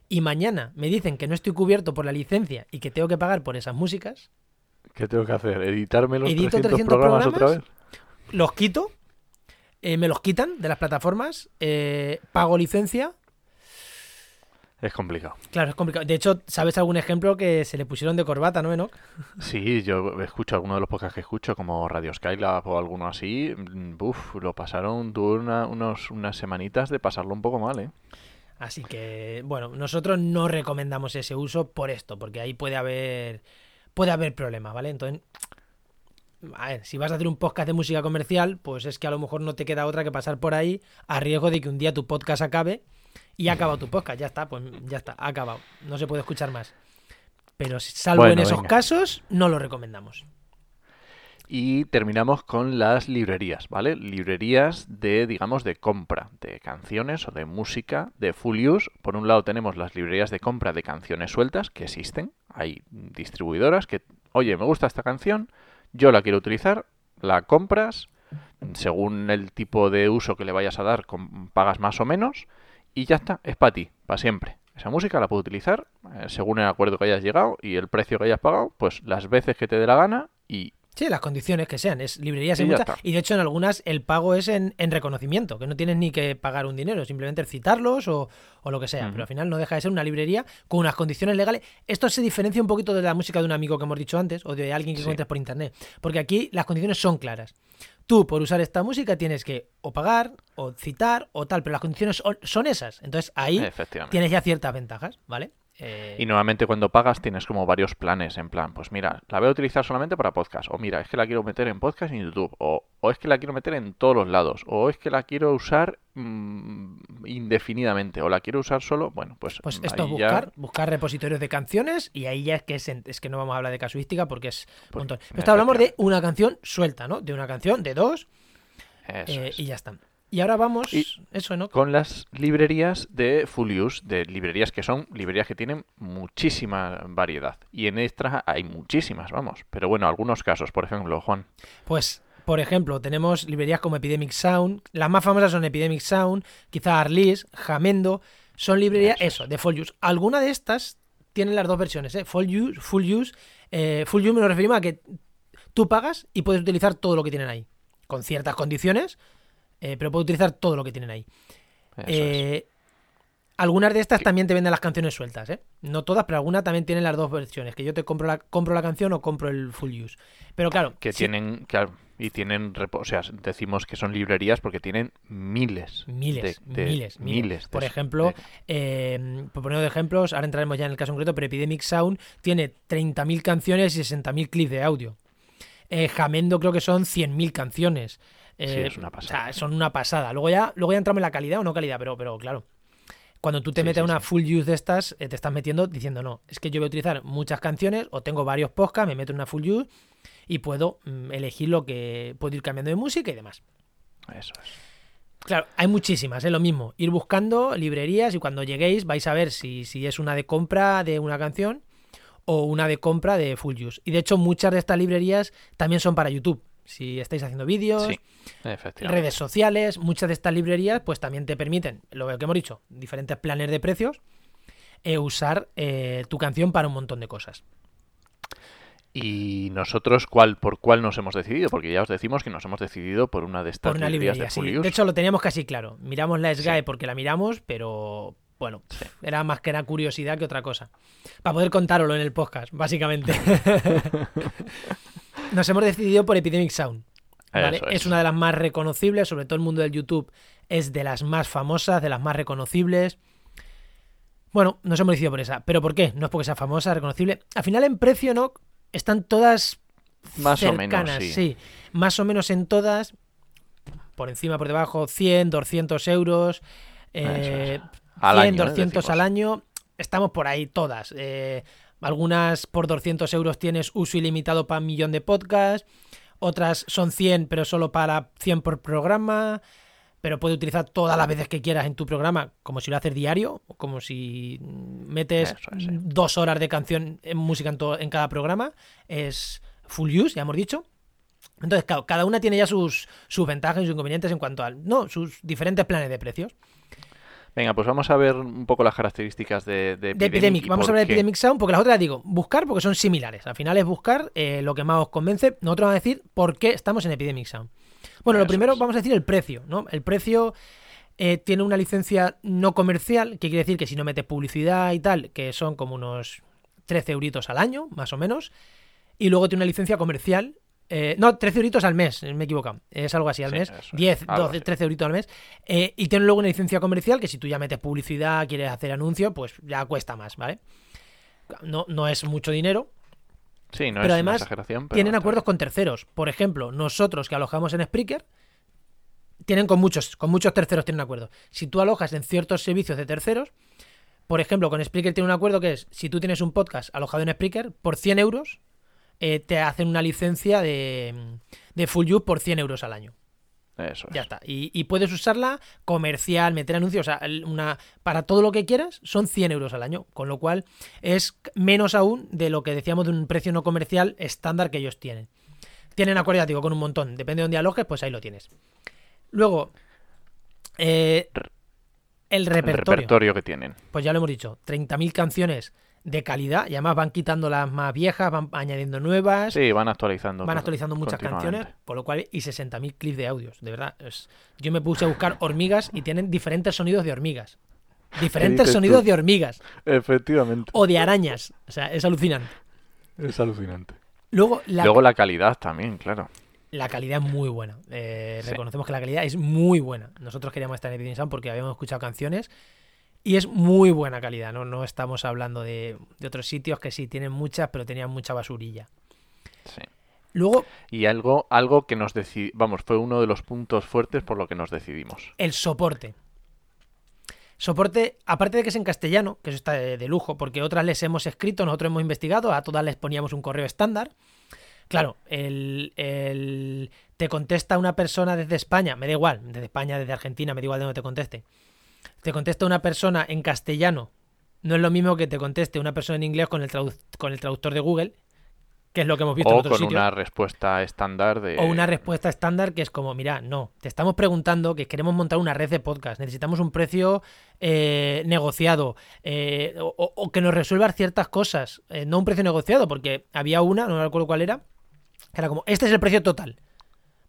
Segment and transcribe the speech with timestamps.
[0.09, 3.17] y mañana me dicen que no estoy cubierto por la licencia y que tengo que
[3.17, 4.29] pagar por esas músicas,
[4.93, 5.61] ¿Qué tengo que hacer?
[5.61, 7.59] ¿Editarme los Edito 300, 300 programas, otra vez?
[8.31, 8.91] los quito,
[9.81, 13.13] eh, me los quitan de las plataformas, eh, pago licencia.
[14.85, 15.35] Es complicado.
[15.49, 16.05] Claro, es complicado.
[16.05, 18.91] De hecho, ¿sabes algún ejemplo que se le pusieron de corbata, no, Enoch?
[19.39, 23.51] Sí, yo escucho algunos de los podcasts que escucho, como Radio Skylab o alguno así.
[23.57, 27.89] mm, Uf, lo pasaron, tuve una- unos, unas semanitas de pasarlo un poco mal, ¿eh?
[28.59, 33.41] Así que, bueno, nosotros no recomendamos ese uso por esto, porque ahí puede haber
[33.95, 34.89] puede haber problemas, ¿vale?
[34.89, 35.21] Entonces,
[36.53, 39.11] a ver, si vas a hacer un podcast de música comercial, pues es que a
[39.11, 41.79] lo mejor no te queda otra que pasar por ahí a riesgo de que un
[41.79, 42.83] día tu podcast acabe
[43.37, 46.21] y ha acabado tu podcast, ya está, pues ya está, ha acabado, no se puede
[46.21, 46.73] escuchar más.
[47.57, 48.67] Pero salvo Bueno, en esos venga.
[48.67, 50.25] casos, no lo recomendamos.
[51.47, 53.95] Y terminamos con las librerías, ¿vale?
[53.95, 58.89] Librerías de, digamos, de compra de canciones o de música de full use.
[59.03, 62.31] Por un lado tenemos las librerías de compra de canciones sueltas que existen.
[62.49, 64.01] Hay distribuidoras que,
[64.31, 65.49] oye, me gusta esta canción,
[65.93, 66.87] yo la quiero utilizar,
[67.21, 68.09] la compras,
[68.73, 71.05] según el tipo de uso que le vayas a dar,
[71.53, 72.47] pagas más o menos
[72.95, 74.57] y ya está, es para ti, para siempre.
[74.75, 78.17] Esa música la puedo utilizar eh, según el acuerdo que hayas llegado y el precio
[78.17, 81.67] que hayas pagado, pues las veces que te dé la gana y Sí, las condiciones
[81.67, 82.67] que sean, es librerías Y y.
[83.03, 86.11] Y de hecho en algunas el pago es en, en reconocimiento, que no tienes ni
[86.11, 88.29] que pagar un dinero, simplemente citarlos o,
[88.63, 89.09] o lo que sea.
[89.11, 91.61] Pero al final no deja de ser una librería con unas condiciones legales.
[91.85, 94.45] Esto se diferencia un poquito de la música de un amigo que hemos dicho antes
[94.45, 95.03] o de alguien que Sí.
[95.03, 95.73] encuentres por internet.
[96.01, 97.53] Porque aquí las condiciones son claras.
[98.07, 101.81] Tú por usar esta música tienes que o pagar o citar o tal, pero las
[101.81, 103.01] condiciones son, esas.
[103.01, 103.57] Entonces ahí
[104.11, 105.51] tienes ya ciertas ventajas, ¿vale?
[105.77, 109.49] Eh, Y normalmente cuando pagas tienes como varios planes, en plan, pues mira, la voy
[109.49, 112.17] a utilizar solamente para podcast, o mira, es que la quiero meter en podcast y
[112.17, 114.97] en YouTube, o, o es que la quiero meter en todos los lados, o es
[114.97, 119.85] que la quiero usar mm, indefinidamente, o la quiero usar solo, bueno, pues, Pues mm,
[119.85, 123.27] esto ya- buscar, buscar repositorios de canciones y ahí ya es que es, es que
[123.29, 125.19] no vamos a hablar de casuística porque es un Pues, montón.
[125.35, 127.19] Esto hablamos de una canción suelta, ¿no?
[127.19, 128.27] De una canción, de dos,
[129.07, 129.59] Eso eh, es.
[129.59, 129.93] y ya está.
[130.31, 131.69] Y ahora vamos, Y- eso, ¿no?
[131.69, 137.57] Con las librerías de full use, de librerías que son librerías que tienen muchísima variedad.
[137.71, 139.61] Y en estas hay muchísimas, vamos.
[139.69, 141.45] Pero bueno, algunos casos, por ejemplo, Juan.
[141.85, 146.99] Pues, por ejemplo, tenemos librerías como Epidemic Sound, las más famosas son Epidemic Sound, quizá
[146.99, 148.21] Arlis, Jamendo,
[148.55, 149.33] son librerías, Eso es.
[149.35, 149.93] eso, de full use.
[150.01, 150.97] Alguna de estas
[151.33, 152.25] tienen las dos versiones, ¿eh?
[152.25, 153.33] Full use, full use,
[153.71, 155.01] eh, full use me lo referimos a que
[155.73, 157.65] tú pagas y puedes utilizar todo lo que tienen ahí,
[158.07, 159.17] con ciertas condiciones,
[159.81, 161.25] eh, pero puedes utilizar todo lo que tienen ahí.
[162.07, 162.67] Eh,
[163.57, 165.61] algunas de estas también te venden las canciones sueltas, ¿eh?
[165.81, 168.73] No todas, pero algunas también tienen las dos versiones, que yo te compro la, compro
[168.73, 170.17] la canción o compro el full use.
[170.55, 175.11] Pero claro, que tienen que y tienen o sea decimos que son librerías porque tienen
[175.27, 177.19] miles Miles, de- de- miles, miles.
[177.19, 178.33] miles de- Por ejemplo,
[178.69, 182.17] eh, por poner de ejemplos, ahora entraremos ya en el caso concreto, pero Epidemic Sound
[182.41, 185.15] tiene 30.000 canciones y 60.000 clips de audio.
[185.89, 188.19] Eh, Jamendo creo que son 100.000 canciones.
[188.57, 189.53] Eh, es una o sea, pasada.
[189.53, 190.31] son una pasada.
[190.33, 192.63] Luego ya, luego ya entramos en la calidad o no calidad, pero, pero claro.
[193.41, 194.25] Cuando tú te Sí, metes sí, a una sí.
[194.25, 196.87] full use de estas, eh, te estás metiendo diciendo, no, es que yo voy a
[196.87, 199.89] utilizar muchas canciones o tengo varios podcasts, me meto en una full use
[200.47, 203.61] y puedo mm, elegir lo que puedo ir cambiando de música y demás.
[204.33, 204.71] eso es
[205.41, 206.95] Claro, hay muchísimas, es lo mismo.
[206.97, 211.03] Ir buscando librerías y cuando lleguéis vais a ver si, si es una de compra
[211.03, 211.83] de una canción
[212.45, 214.01] o una de compra de full use.
[214.05, 216.63] Y de hecho muchas de estas librerías también son para YouTube.
[216.85, 218.19] Si estáis haciendo vídeos, sí
[218.99, 223.37] redes sociales, muchas de estas librerías pues también te permiten, lo que hemos dicho, diferentes
[223.37, 224.21] planes de precios,
[225.03, 227.63] e usar eh, tu canción para un montón de cosas.
[229.13, 232.79] y nosotros cuál por cuál nos hemos decidido porque ya os decimos que nos hemos
[232.81, 234.73] decidido por una de estas Por una librerías librería, de sí.
[234.75, 235.97] full De hecho lo teníamos casi claro.
[236.01, 236.83] Miramos la SGAE Sí.
[236.83, 239.05] porque la miramos, pero bueno, Sí.
[239.21, 240.89] era más que era curiosidad que otra cosa.
[241.43, 243.33] Para poder contároslo en el podcast, básicamente.
[245.51, 247.03] Nos hemos decidido por Epidemic Sound.
[247.53, 247.77] ¿vale?
[247.77, 248.01] Eso Es.
[248.01, 248.05] es.
[248.05, 250.31] una de las más reconocibles, sobre todo el mundo del YouTube
[250.69, 253.17] es de las más famosas, de las más reconocibles.
[254.51, 255.61] Bueno, nos hemos decidido por esa.
[255.61, 256.13] ¿Pero por qué?
[256.15, 257.39] No es porque sea famosa, reconocible.
[257.55, 258.53] Al final en precio, ¿no?
[258.93, 259.79] Están todas
[260.37, 261.57] Más o menos, cercanas, sí.
[261.91, 263.13] Más o menos en todas.
[264.15, 266.61] Por encima, por debajo, 100, 200 euros.
[267.13, 267.99] eh, es.
[268.21, 268.67] Al 100, año, ¿eh?
[268.67, 269.09] 200 Decimos.
[269.09, 269.63] al año.
[269.97, 271.13] Estamos por ahí todas.
[271.17, 271.63] Eh,
[272.01, 275.87] algunas por 200 euros tienes uso ilimitado para un millón de podcasts.
[276.39, 279.61] Otras son 100, pero solo para 100 por programa.
[280.21, 283.13] Pero puedes utilizar todas las veces que quieras en tu programa, como si lo haces
[283.13, 285.89] diario, o como si metes Eso es, sí.
[285.91, 288.71] dos horas de canción en música en, todo- en cada programa.
[289.07, 290.83] Es full use, ya hemos dicho.
[291.61, 294.83] Entonces, claro, cada una tiene ya sus, sus ventajas y sus inconvenientes en cuanto al.
[294.83, 296.55] No, sus diferentes planes de precios.
[297.55, 300.33] Venga, pues vamos a ver un poco las características de, de De Epidemic.
[300.33, 300.67] Epidemic.
[300.67, 301.13] Vamos a hablar de.
[301.13, 303.47] Epidemic Sound porque las otras digo, buscar porque son similares.
[303.47, 305.57] Al final es buscar eh, lo que más os convence.
[305.61, 307.69] Nosotros vamos a decir por qué estamos en Epidemic Sound.
[308.23, 309.85] Bueno, lo primero vamos a decir el precio, ¿no?
[309.89, 310.53] El precio
[311.17, 314.99] eh, tiene una licencia no comercial, que quiere decir que si no metes publicidad y
[314.99, 316.43] tal, que son como unos
[316.87, 318.51] 13 euritos al año, más o menos.
[319.17, 320.55] Y luego tiene una licencia comercial.
[320.89, 322.81] Eh, no, 13 euritos al mes, me he equivocado.
[322.91, 323.69] Es algo así al Sí, mes.
[323.71, 324.63] es, 10, algo 12, así.
[324.65, 325.29] 13 euritos al mes.
[325.65, 328.91] Eh, y tiene luego una licencia comercial que si tú ya metes publicidad, quieres hacer
[328.91, 330.59] anuncio, pues ya cuesta más, ¿vale?
[331.61, 332.91] No, no es mucho dinero.
[333.71, 336.05] Sí, no Pero es además una exageración, pero tienen acuerdos con terceros.
[336.05, 338.25] Por ejemplo, nosotros que alojamos en Spreaker,
[339.45, 341.29] tienen con muchos, con muchos terceros tienen acuerdo.
[341.51, 343.51] Si tú alojas en ciertos servicios de terceros,
[344.27, 347.21] por ejemplo, con Spreaker tiene un acuerdo que es, si tú tienes un podcast alojado
[347.23, 348.59] en Spreaker, por 100 euros,
[349.19, 351.37] eh, te hacen una licencia de,
[351.73, 353.13] de full use por 100 euros al año.
[353.77, 354.13] Eso es.
[354.13, 354.39] Ya está.
[354.45, 358.65] Y, y puedes usarla comercial, meter anuncios, o sea, el- una, para todo lo que
[358.65, 360.63] quieras son 100 euros al año, con lo cual
[361.01, 364.97] es menos aún de lo que decíamos de un precio no comercial estándar que ellos
[364.99, 365.27] tienen.
[365.93, 367.15] Tienen acuerdo, ya digo, con un montón.
[367.17, 368.49] Depende de dónde alojes, pues ahí lo tienes.
[369.31, 369.73] Luego,
[370.77, 371.29] eh,
[372.29, 372.95] el El repertorio.
[372.95, 373.75] repertorio que tienen.
[373.91, 375.73] Pues ya lo hemos dicho, 30.000 canciones
[376.05, 379.53] de calidad y además van quitando las más viejas, van añadiendo nuevas.
[379.53, 380.45] Sí, van actualizando.
[380.45, 383.95] Van actualizando muchas canciones, por lo cual, y 60.000 clips de audios, de verdad.
[383.99, 387.57] es- yo me puse a buscar hormigas y tienen diferentes sonidos de hormigas.
[388.21, 389.07] Diferentes sonidos tú?
[389.07, 390.69] de hormigas Efectivamente.
[390.73, 391.53] o de arañas.
[391.67, 392.47] O sea, es alucinante.
[393.17, 393.95] Es alucinante.
[394.31, 396.29] Luego, la, Luego la calidad también, claro.
[396.71, 397.77] la calidad es muy buena.
[397.89, 398.51] Eh, Sí.
[398.51, 400.11] Reconocemos que la calidad es muy buena.
[400.19, 402.49] Nosotros queríamos estar en Epidemic Sound porque habíamos escuchado canciones
[403.25, 404.53] y es muy buena calidad.
[404.53, 408.33] No, no estamos hablando de, de otros sitios que sí tienen muchas, pero tenían mucha
[408.33, 408.87] basurilla.
[409.65, 409.81] Sí.
[410.31, 414.37] Luego, Y algo, algo que nos decidimos, vamos, fue uno de los puntos fuertes por
[414.37, 415.33] lo que nos decidimos.
[415.37, 416.13] el soporte.
[417.57, 420.83] Soporte, aparte de que es en castellano, que eso está de, de lujo, porque otras
[420.83, 424.11] les hemos escrito, nosotros hemos investigado, a todas les poníamos un correo estándar.
[424.89, 430.11] Claro, el, el- te contesta una persona desde España, me da igual, desde España, desde
[430.13, 431.43] Argentina, me da igual de donde te conteste.
[432.21, 434.11] Te contesta una persona en castellano,
[434.61, 437.31] no es lo mismo que te conteste una persona en inglés con el, tradu- con
[437.33, 438.13] el traductor de Google,
[438.93, 439.99] que es lo que hemos visto en O otros con sitios.
[439.99, 441.57] una respuesta estándar de...
[441.57, 445.37] O una respuesta estándar que es como, mira, no, te estamos preguntando que queremos montar
[445.37, 447.21] una red de podcast, necesitamos un precio
[447.59, 453.27] eh, negociado eh, o, que nos resuelva ciertas cosas, eh, no un precio negociado, porque
[453.33, 454.63] había una, no me acuerdo cuál era,
[455.33, 456.59] que era como, este es el precio total.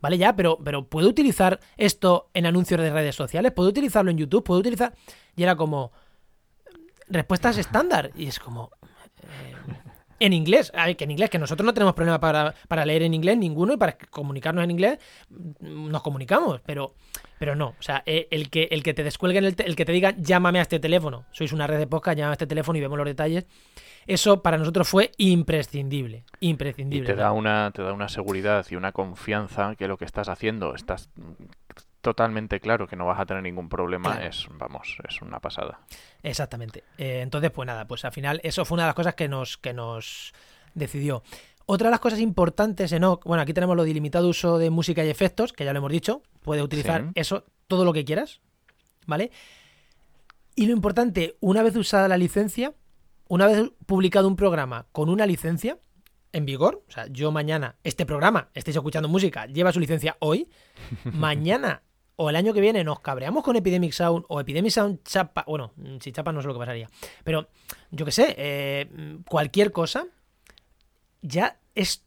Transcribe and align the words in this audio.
Vale, 0.06 0.18
ya, 0.18 0.36
pero, 0.36 0.56
pero 0.62 0.86
¿puedo 0.86 1.08
utilizar 1.08 1.58
esto 1.76 2.30
en 2.32 2.46
anuncios 2.46 2.80
de 2.80 2.90
redes 2.90 3.16
sociales? 3.16 3.50
¿Puedo 3.50 3.70
utilizarlo 3.70 4.12
en 4.12 4.18
YouTube? 4.18 4.44
¿Puedo 4.44 4.60
utilizar...? 4.60 4.94
Y 5.34 5.42
era 5.42 5.56
como, 5.56 5.90
respuestas 7.08 7.58
estándar. 7.58 8.12
Y 8.14 8.28
es 8.28 8.38
como... 8.38 8.70
eh, 9.24 9.54
en 10.20 10.32
inglés, 10.32 10.70
a 10.76 10.94
que 10.94 11.02
en 11.02 11.10
inglés, 11.10 11.28
que 11.28 11.40
nosotros 11.40 11.66
no 11.66 11.74
tenemos 11.74 11.94
problema 11.94 12.20
para, 12.20 12.54
para 12.68 12.86
leer 12.86 13.02
en 13.02 13.14
inglés 13.14 13.36
ninguno 13.36 13.72
y 13.72 13.78
para 13.78 13.98
comunicarnos 13.98 14.62
en 14.62 14.70
inglés 14.70 14.98
nos 15.58 16.02
comunicamos, 16.02 16.60
pero, 16.64 16.94
pero 17.38 17.54
no. 17.54 17.68
O 17.78 17.82
sea, 17.82 18.02
eh, 18.06 18.28
el 18.30 18.50
que, 18.50 18.68
el 18.70 18.82
que 18.82 18.94
te 18.94 19.02
descuelguen, 19.04 19.44
el, 19.44 19.56
te- 19.56 19.66
el 19.66 19.76
que 19.76 19.84
te 19.84 19.92
diga 19.92 20.14
llámame 20.18 20.58
a 20.58 20.62
este 20.62 20.78
teléfono, 20.80 21.24
sois 21.32 21.52
una 21.52 21.66
red 21.66 21.78
de 21.78 21.86
podcast, 21.86 22.16
llámame 22.18 22.32
a 22.32 22.34
este 22.34 22.46
teléfono 22.46 22.78
y 22.78 22.80
vemos 22.80 22.96
los 22.98 23.06
detalles, 23.06 23.46
eso 24.06 24.42
para 24.42 24.56
nosotros 24.58 24.88
fue 24.88 25.10
imprescindible. 25.18 26.24
Y 26.40 26.48
Imprescindible. 26.50 27.06
te 27.06 27.16
da 27.16 27.32
una, 27.32 27.70
te 27.72 27.82
da 27.82 27.92
una 27.92 28.08
seguridad 28.08 28.64
y 28.70 28.76
una 28.76 28.92
confianza 28.92 29.74
que 29.76 29.88
lo 29.88 29.96
que 29.98 30.04
estás 30.04 30.28
haciendo 30.28 30.74
estás 30.74 31.10
totalmente 32.00 32.60
claro 32.60 32.86
que 32.86 32.94
no 32.94 33.04
vas 33.06 33.18
a 33.18 33.26
tener 33.26 33.42
ningún 33.42 33.68
problema. 33.68 34.12
Claro. 34.12 34.28
Es, 34.28 34.46
vamos, 34.52 34.96
es 35.08 35.20
una 35.22 35.40
pasada. 35.40 35.80
Exactamente. 36.22 36.84
Eh, 36.98 37.20
entonces, 37.22 37.50
pues 37.50 37.66
nada, 37.66 37.86
pues 37.86 38.04
al 38.04 38.12
final 38.12 38.40
eso 38.44 38.64
fue 38.64 38.76
una 38.76 38.84
de 38.84 38.88
las 38.88 38.94
cosas 38.94 39.14
que 39.14 39.28
nos, 39.28 39.56
que 39.58 39.72
nos 39.72 40.32
decidió. 40.74 41.22
Otra 41.66 41.88
de 41.88 41.90
las 41.90 42.00
cosas 42.00 42.20
importantes 42.20 42.92
en 42.92 43.02
OC, 43.04 43.24
bueno, 43.24 43.42
aquí 43.42 43.52
tenemos 43.52 43.76
lo 43.76 43.82
de 43.84 43.90
ilimitado 43.90 44.28
uso 44.28 44.58
de 44.58 44.70
música 44.70 45.04
y 45.04 45.08
efectos, 45.08 45.52
que 45.52 45.64
ya 45.64 45.72
lo 45.72 45.78
hemos 45.78 45.90
dicho, 45.92 46.22
puedes 46.42 46.62
utilizar 46.64 47.02
Sí. 47.02 47.10
eso 47.16 47.44
todo 47.66 47.84
lo 47.84 47.92
que 47.92 48.04
quieras, 48.04 48.40
¿vale? 49.06 49.32
Y 50.54 50.66
lo 50.66 50.72
importante, 50.72 51.36
una 51.40 51.62
vez 51.62 51.74
usada 51.76 52.06
la 52.08 52.16
licencia, 52.16 52.72
una 53.28 53.46
vez 53.46 53.70
publicado 53.86 54.28
un 54.28 54.36
programa 54.36 54.86
con 54.92 55.08
una 55.08 55.26
licencia 55.26 55.78
en 56.32 56.46
vigor, 56.46 56.84
o 56.88 56.92
sea, 56.92 57.06
yo 57.08 57.32
mañana, 57.32 57.76
este 57.82 58.06
programa, 58.06 58.48
estáis 58.54 58.76
escuchando 58.76 59.08
música, 59.08 59.46
lleva 59.46 59.72
su 59.72 59.80
licencia 59.80 60.16
hoy, 60.20 60.48
mañana 61.04 61.82
o 62.18 62.30
el 62.30 62.36
año 62.36 62.54
que 62.54 62.60
viene 62.60 62.82
nos 62.84 63.00
cabreamos 63.00 63.42
con 63.42 63.56
Epidemic 63.56 63.92
Sound 63.92 64.24
o 64.28 64.40
Epidemic 64.40 64.70
Sound 64.70 65.02
chapa, 65.02 65.44
bueno, 65.46 65.72
mm, 65.76 65.96
si 66.00 66.12
chapa 66.12 66.32
no 66.32 66.40
sé 66.40 66.46
lo 66.48 66.54
que 66.54 66.60
pasaría, 66.60 66.88
pero 67.24 67.48
yo 67.90 68.04
qué 68.06 68.12
sé, 68.12 68.34
eh, 68.38 69.18
cualquier 69.28 69.72
cosa, 69.72 70.06
ya 71.22 71.58
es, 71.74 72.04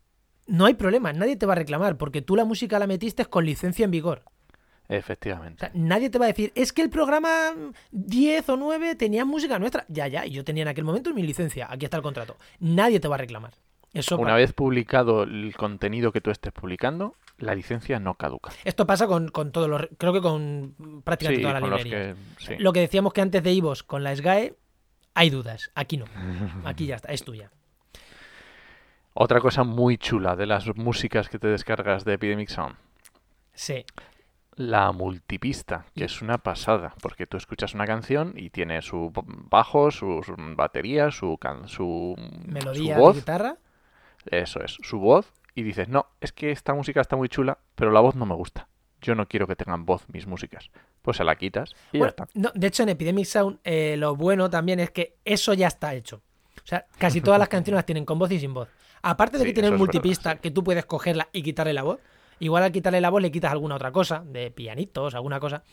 no 0.47 0.65
hay 0.65 0.73
problema, 0.73 1.13
nadie 1.13 1.35
te 1.35 1.45
va 1.45 1.53
a 1.53 1.57
reclamar, 1.57 1.97
porque 1.97 2.21
tú 2.21 2.35
la 2.35 2.45
música 2.45 2.79
la 2.79 2.87
metiste 2.87 3.25
con 3.25 3.45
licencia 3.45 3.85
en 3.85 3.91
vigor. 3.91 4.23
O 4.25 4.93
Efectivamente. 4.93 5.59
sea, 5.59 5.71
nadie 5.75 6.09
te 6.09 6.17
va 6.17 6.25
a 6.25 6.29
decir, 6.29 6.51
es 6.55 6.73
que 6.73 6.81
el 6.81 6.89
programa 6.89 7.51
10 7.91 8.49
o 8.49 8.57
9 8.57 8.95
tenía 8.95 9.23
música 9.23 9.59
nuestra. 9.59 9.85
Ya, 9.87 10.07
ya, 10.07 10.25
yo 10.25 10.43
tenía 10.43 10.63
en 10.63 10.69
aquel 10.69 10.83
momento 10.83 11.13
mi 11.13 11.21
licencia. 11.21 11.67
Aquí 11.69 11.85
está 11.85 11.97
el 11.97 12.03
contrato. 12.03 12.37
Nadie 12.59 12.99
te 12.99 13.07
va 13.07 13.15
a 13.15 13.19
reclamar. 13.19 13.53
Eso 13.93 14.17
Una 14.17 14.35
vez 14.35 14.53
publicado 14.53 15.23
el 15.23 15.55
contenido 15.55 16.11
que 16.11 16.21
tú 16.21 16.29
estés 16.31 16.51
publicando, 16.53 17.15
la 17.37 17.55
licencia 17.55 17.99
no 17.99 18.15
caduca. 18.15 18.51
Esto 18.63 18.85
pasa 18.87 19.05
con, 19.07 19.29
con 19.29 19.51
todos 19.51 19.67
los. 19.69 19.87
Creo 19.97 20.13
que 20.13 20.21
con 20.21 20.75
prácticamente 21.03 21.47
Sí, 21.47 21.53
librerías. 21.63 22.15
que... 22.17 22.45
sí. 22.45 22.55
Lo 22.59 22.73
que 22.73 22.81
decíamos 22.81 23.13
que 23.13 23.21
antes 23.21 23.41
de 23.43 23.51
Ivos 23.51 23.83
con 23.83 24.03
la 24.03 24.15
SGAE, 24.15 24.55
hay 25.13 25.29
dudas. 25.29 25.71
Aquí 25.75 25.97
no. 25.97 26.05
Aquí 26.65 26.87
ya 26.87 26.95
está, 26.95 27.11
es 27.11 27.23
tuya. 27.23 27.51
Otra 29.21 29.41
cosa 29.41 29.63
muy 29.63 29.97
chula 29.97 30.35
de 30.37 30.45
las 30.45 30.65
músicas 30.77 31.27
que 31.27 31.39
te 31.39 31.47
descargas 31.47 32.05
de 32.05 32.13
Epidemic 32.13 32.47
Sound. 32.47 32.75
Sí. 33.53 33.83
La 34.55 34.93
multipista, 34.93 35.85
que 35.93 36.05
es 36.05 36.21
una 36.21 36.37
pasada, 36.37 36.93
porque 37.01 37.27
tú 37.27 37.35
escuchas 37.35 37.73
una 37.73 37.85
canción 37.85 38.33
y 38.37 38.49
tiene 38.49 38.81
su 38.81 39.11
bajo, 39.49 39.91
su, 39.91 40.21
su 40.25 40.35
batería, 40.55 41.11
su, 41.11 41.37
can- 41.37 41.67
su, 41.67 42.15
Melodía 42.45 42.93
su 42.95 42.99
de 42.99 43.05
voz, 43.05 43.15
guitarra. 43.17 43.57
eso 44.25 44.61
es, 44.63 44.77
su 44.81 44.99
voz, 44.99 45.33
y 45.53 45.63
dices, 45.63 45.89
no, 45.89 46.05
es 46.21 46.31
que 46.31 46.51
esta 46.51 46.73
música 46.73 47.01
está 47.01 47.17
muy 47.17 47.27
chula, 47.27 47.57
pero 47.75 47.91
la 47.91 47.99
voz 47.99 48.15
no 48.15 48.25
me 48.25 48.35
gusta. 48.35 48.67
Yo 49.01 49.15
no 49.15 49.27
quiero 49.27 49.47
que 49.47 49.55
tengan 49.57 49.85
voz 49.85 50.03
mis 50.09 50.27
músicas. 50.27 50.69
Pues 51.01 51.17
se 51.17 51.23
la 51.25 51.35
quitas 51.35 51.71
y 51.91 51.99
Bueno, 51.99 52.13
ya 52.17 52.23
está. 52.23 52.27
no, 52.39 52.51
de 52.53 52.67
hecho, 52.67 52.83
en 52.83 52.89
Epidemic 52.89 53.25
Sound, 53.25 53.59
eh, 53.65 53.95
lo 53.97 54.15
bueno 54.15 54.49
también 54.49 54.79
es 54.79 54.91
que 54.91 55.15
eso 55.25 55.53
ya 55.53 55.67
está 55.67 55.93
hecho. 55.93 56.21
O 56.63 56.67
sea, 56.69 56.85
casi 56.97 57.19
todas 57.21 57.39
las 57.39 57.47
canciones 57.49 57.77
las 57.77 57.85
tienen 57.85 58.05
con 58.05 58.17
voz 58.19 58.31
y 58.31 58.39
sin 58.39 58.53
voz. 58.53 58.67
Aparte 59.01 59.37
de 59.37 59.45
Sí, 59.45 59.53
que 59.53 59.59
es 59.59 59.63
verdad, 59.63 59.77
multipista, 59.77 60.33
sí. 60.33 60.39
que 60.41 60.51
tú 60.51 60.63
puedes 60.63 60.85
cogerla 60.85 61.29
y 61.31 61.43
quitarle 61.43 61.73
la 61.73 61.83
voz. 61.83 61.99
Igual 62.39 62.63
al 62.63 62.71
quitarle 62.71 63.01
la 63.01 63.09
voz 63.09 63.21
le 63.21 63.31
quitas 63.31 63.51
alguna 63.51 63.75
otra 63.75 63.91
cosa, 63.91 64.23
de 64.25 64.49
pianitos, 64.49 65.13
alguna 65.13 65.39
cosa. 65.39 65.63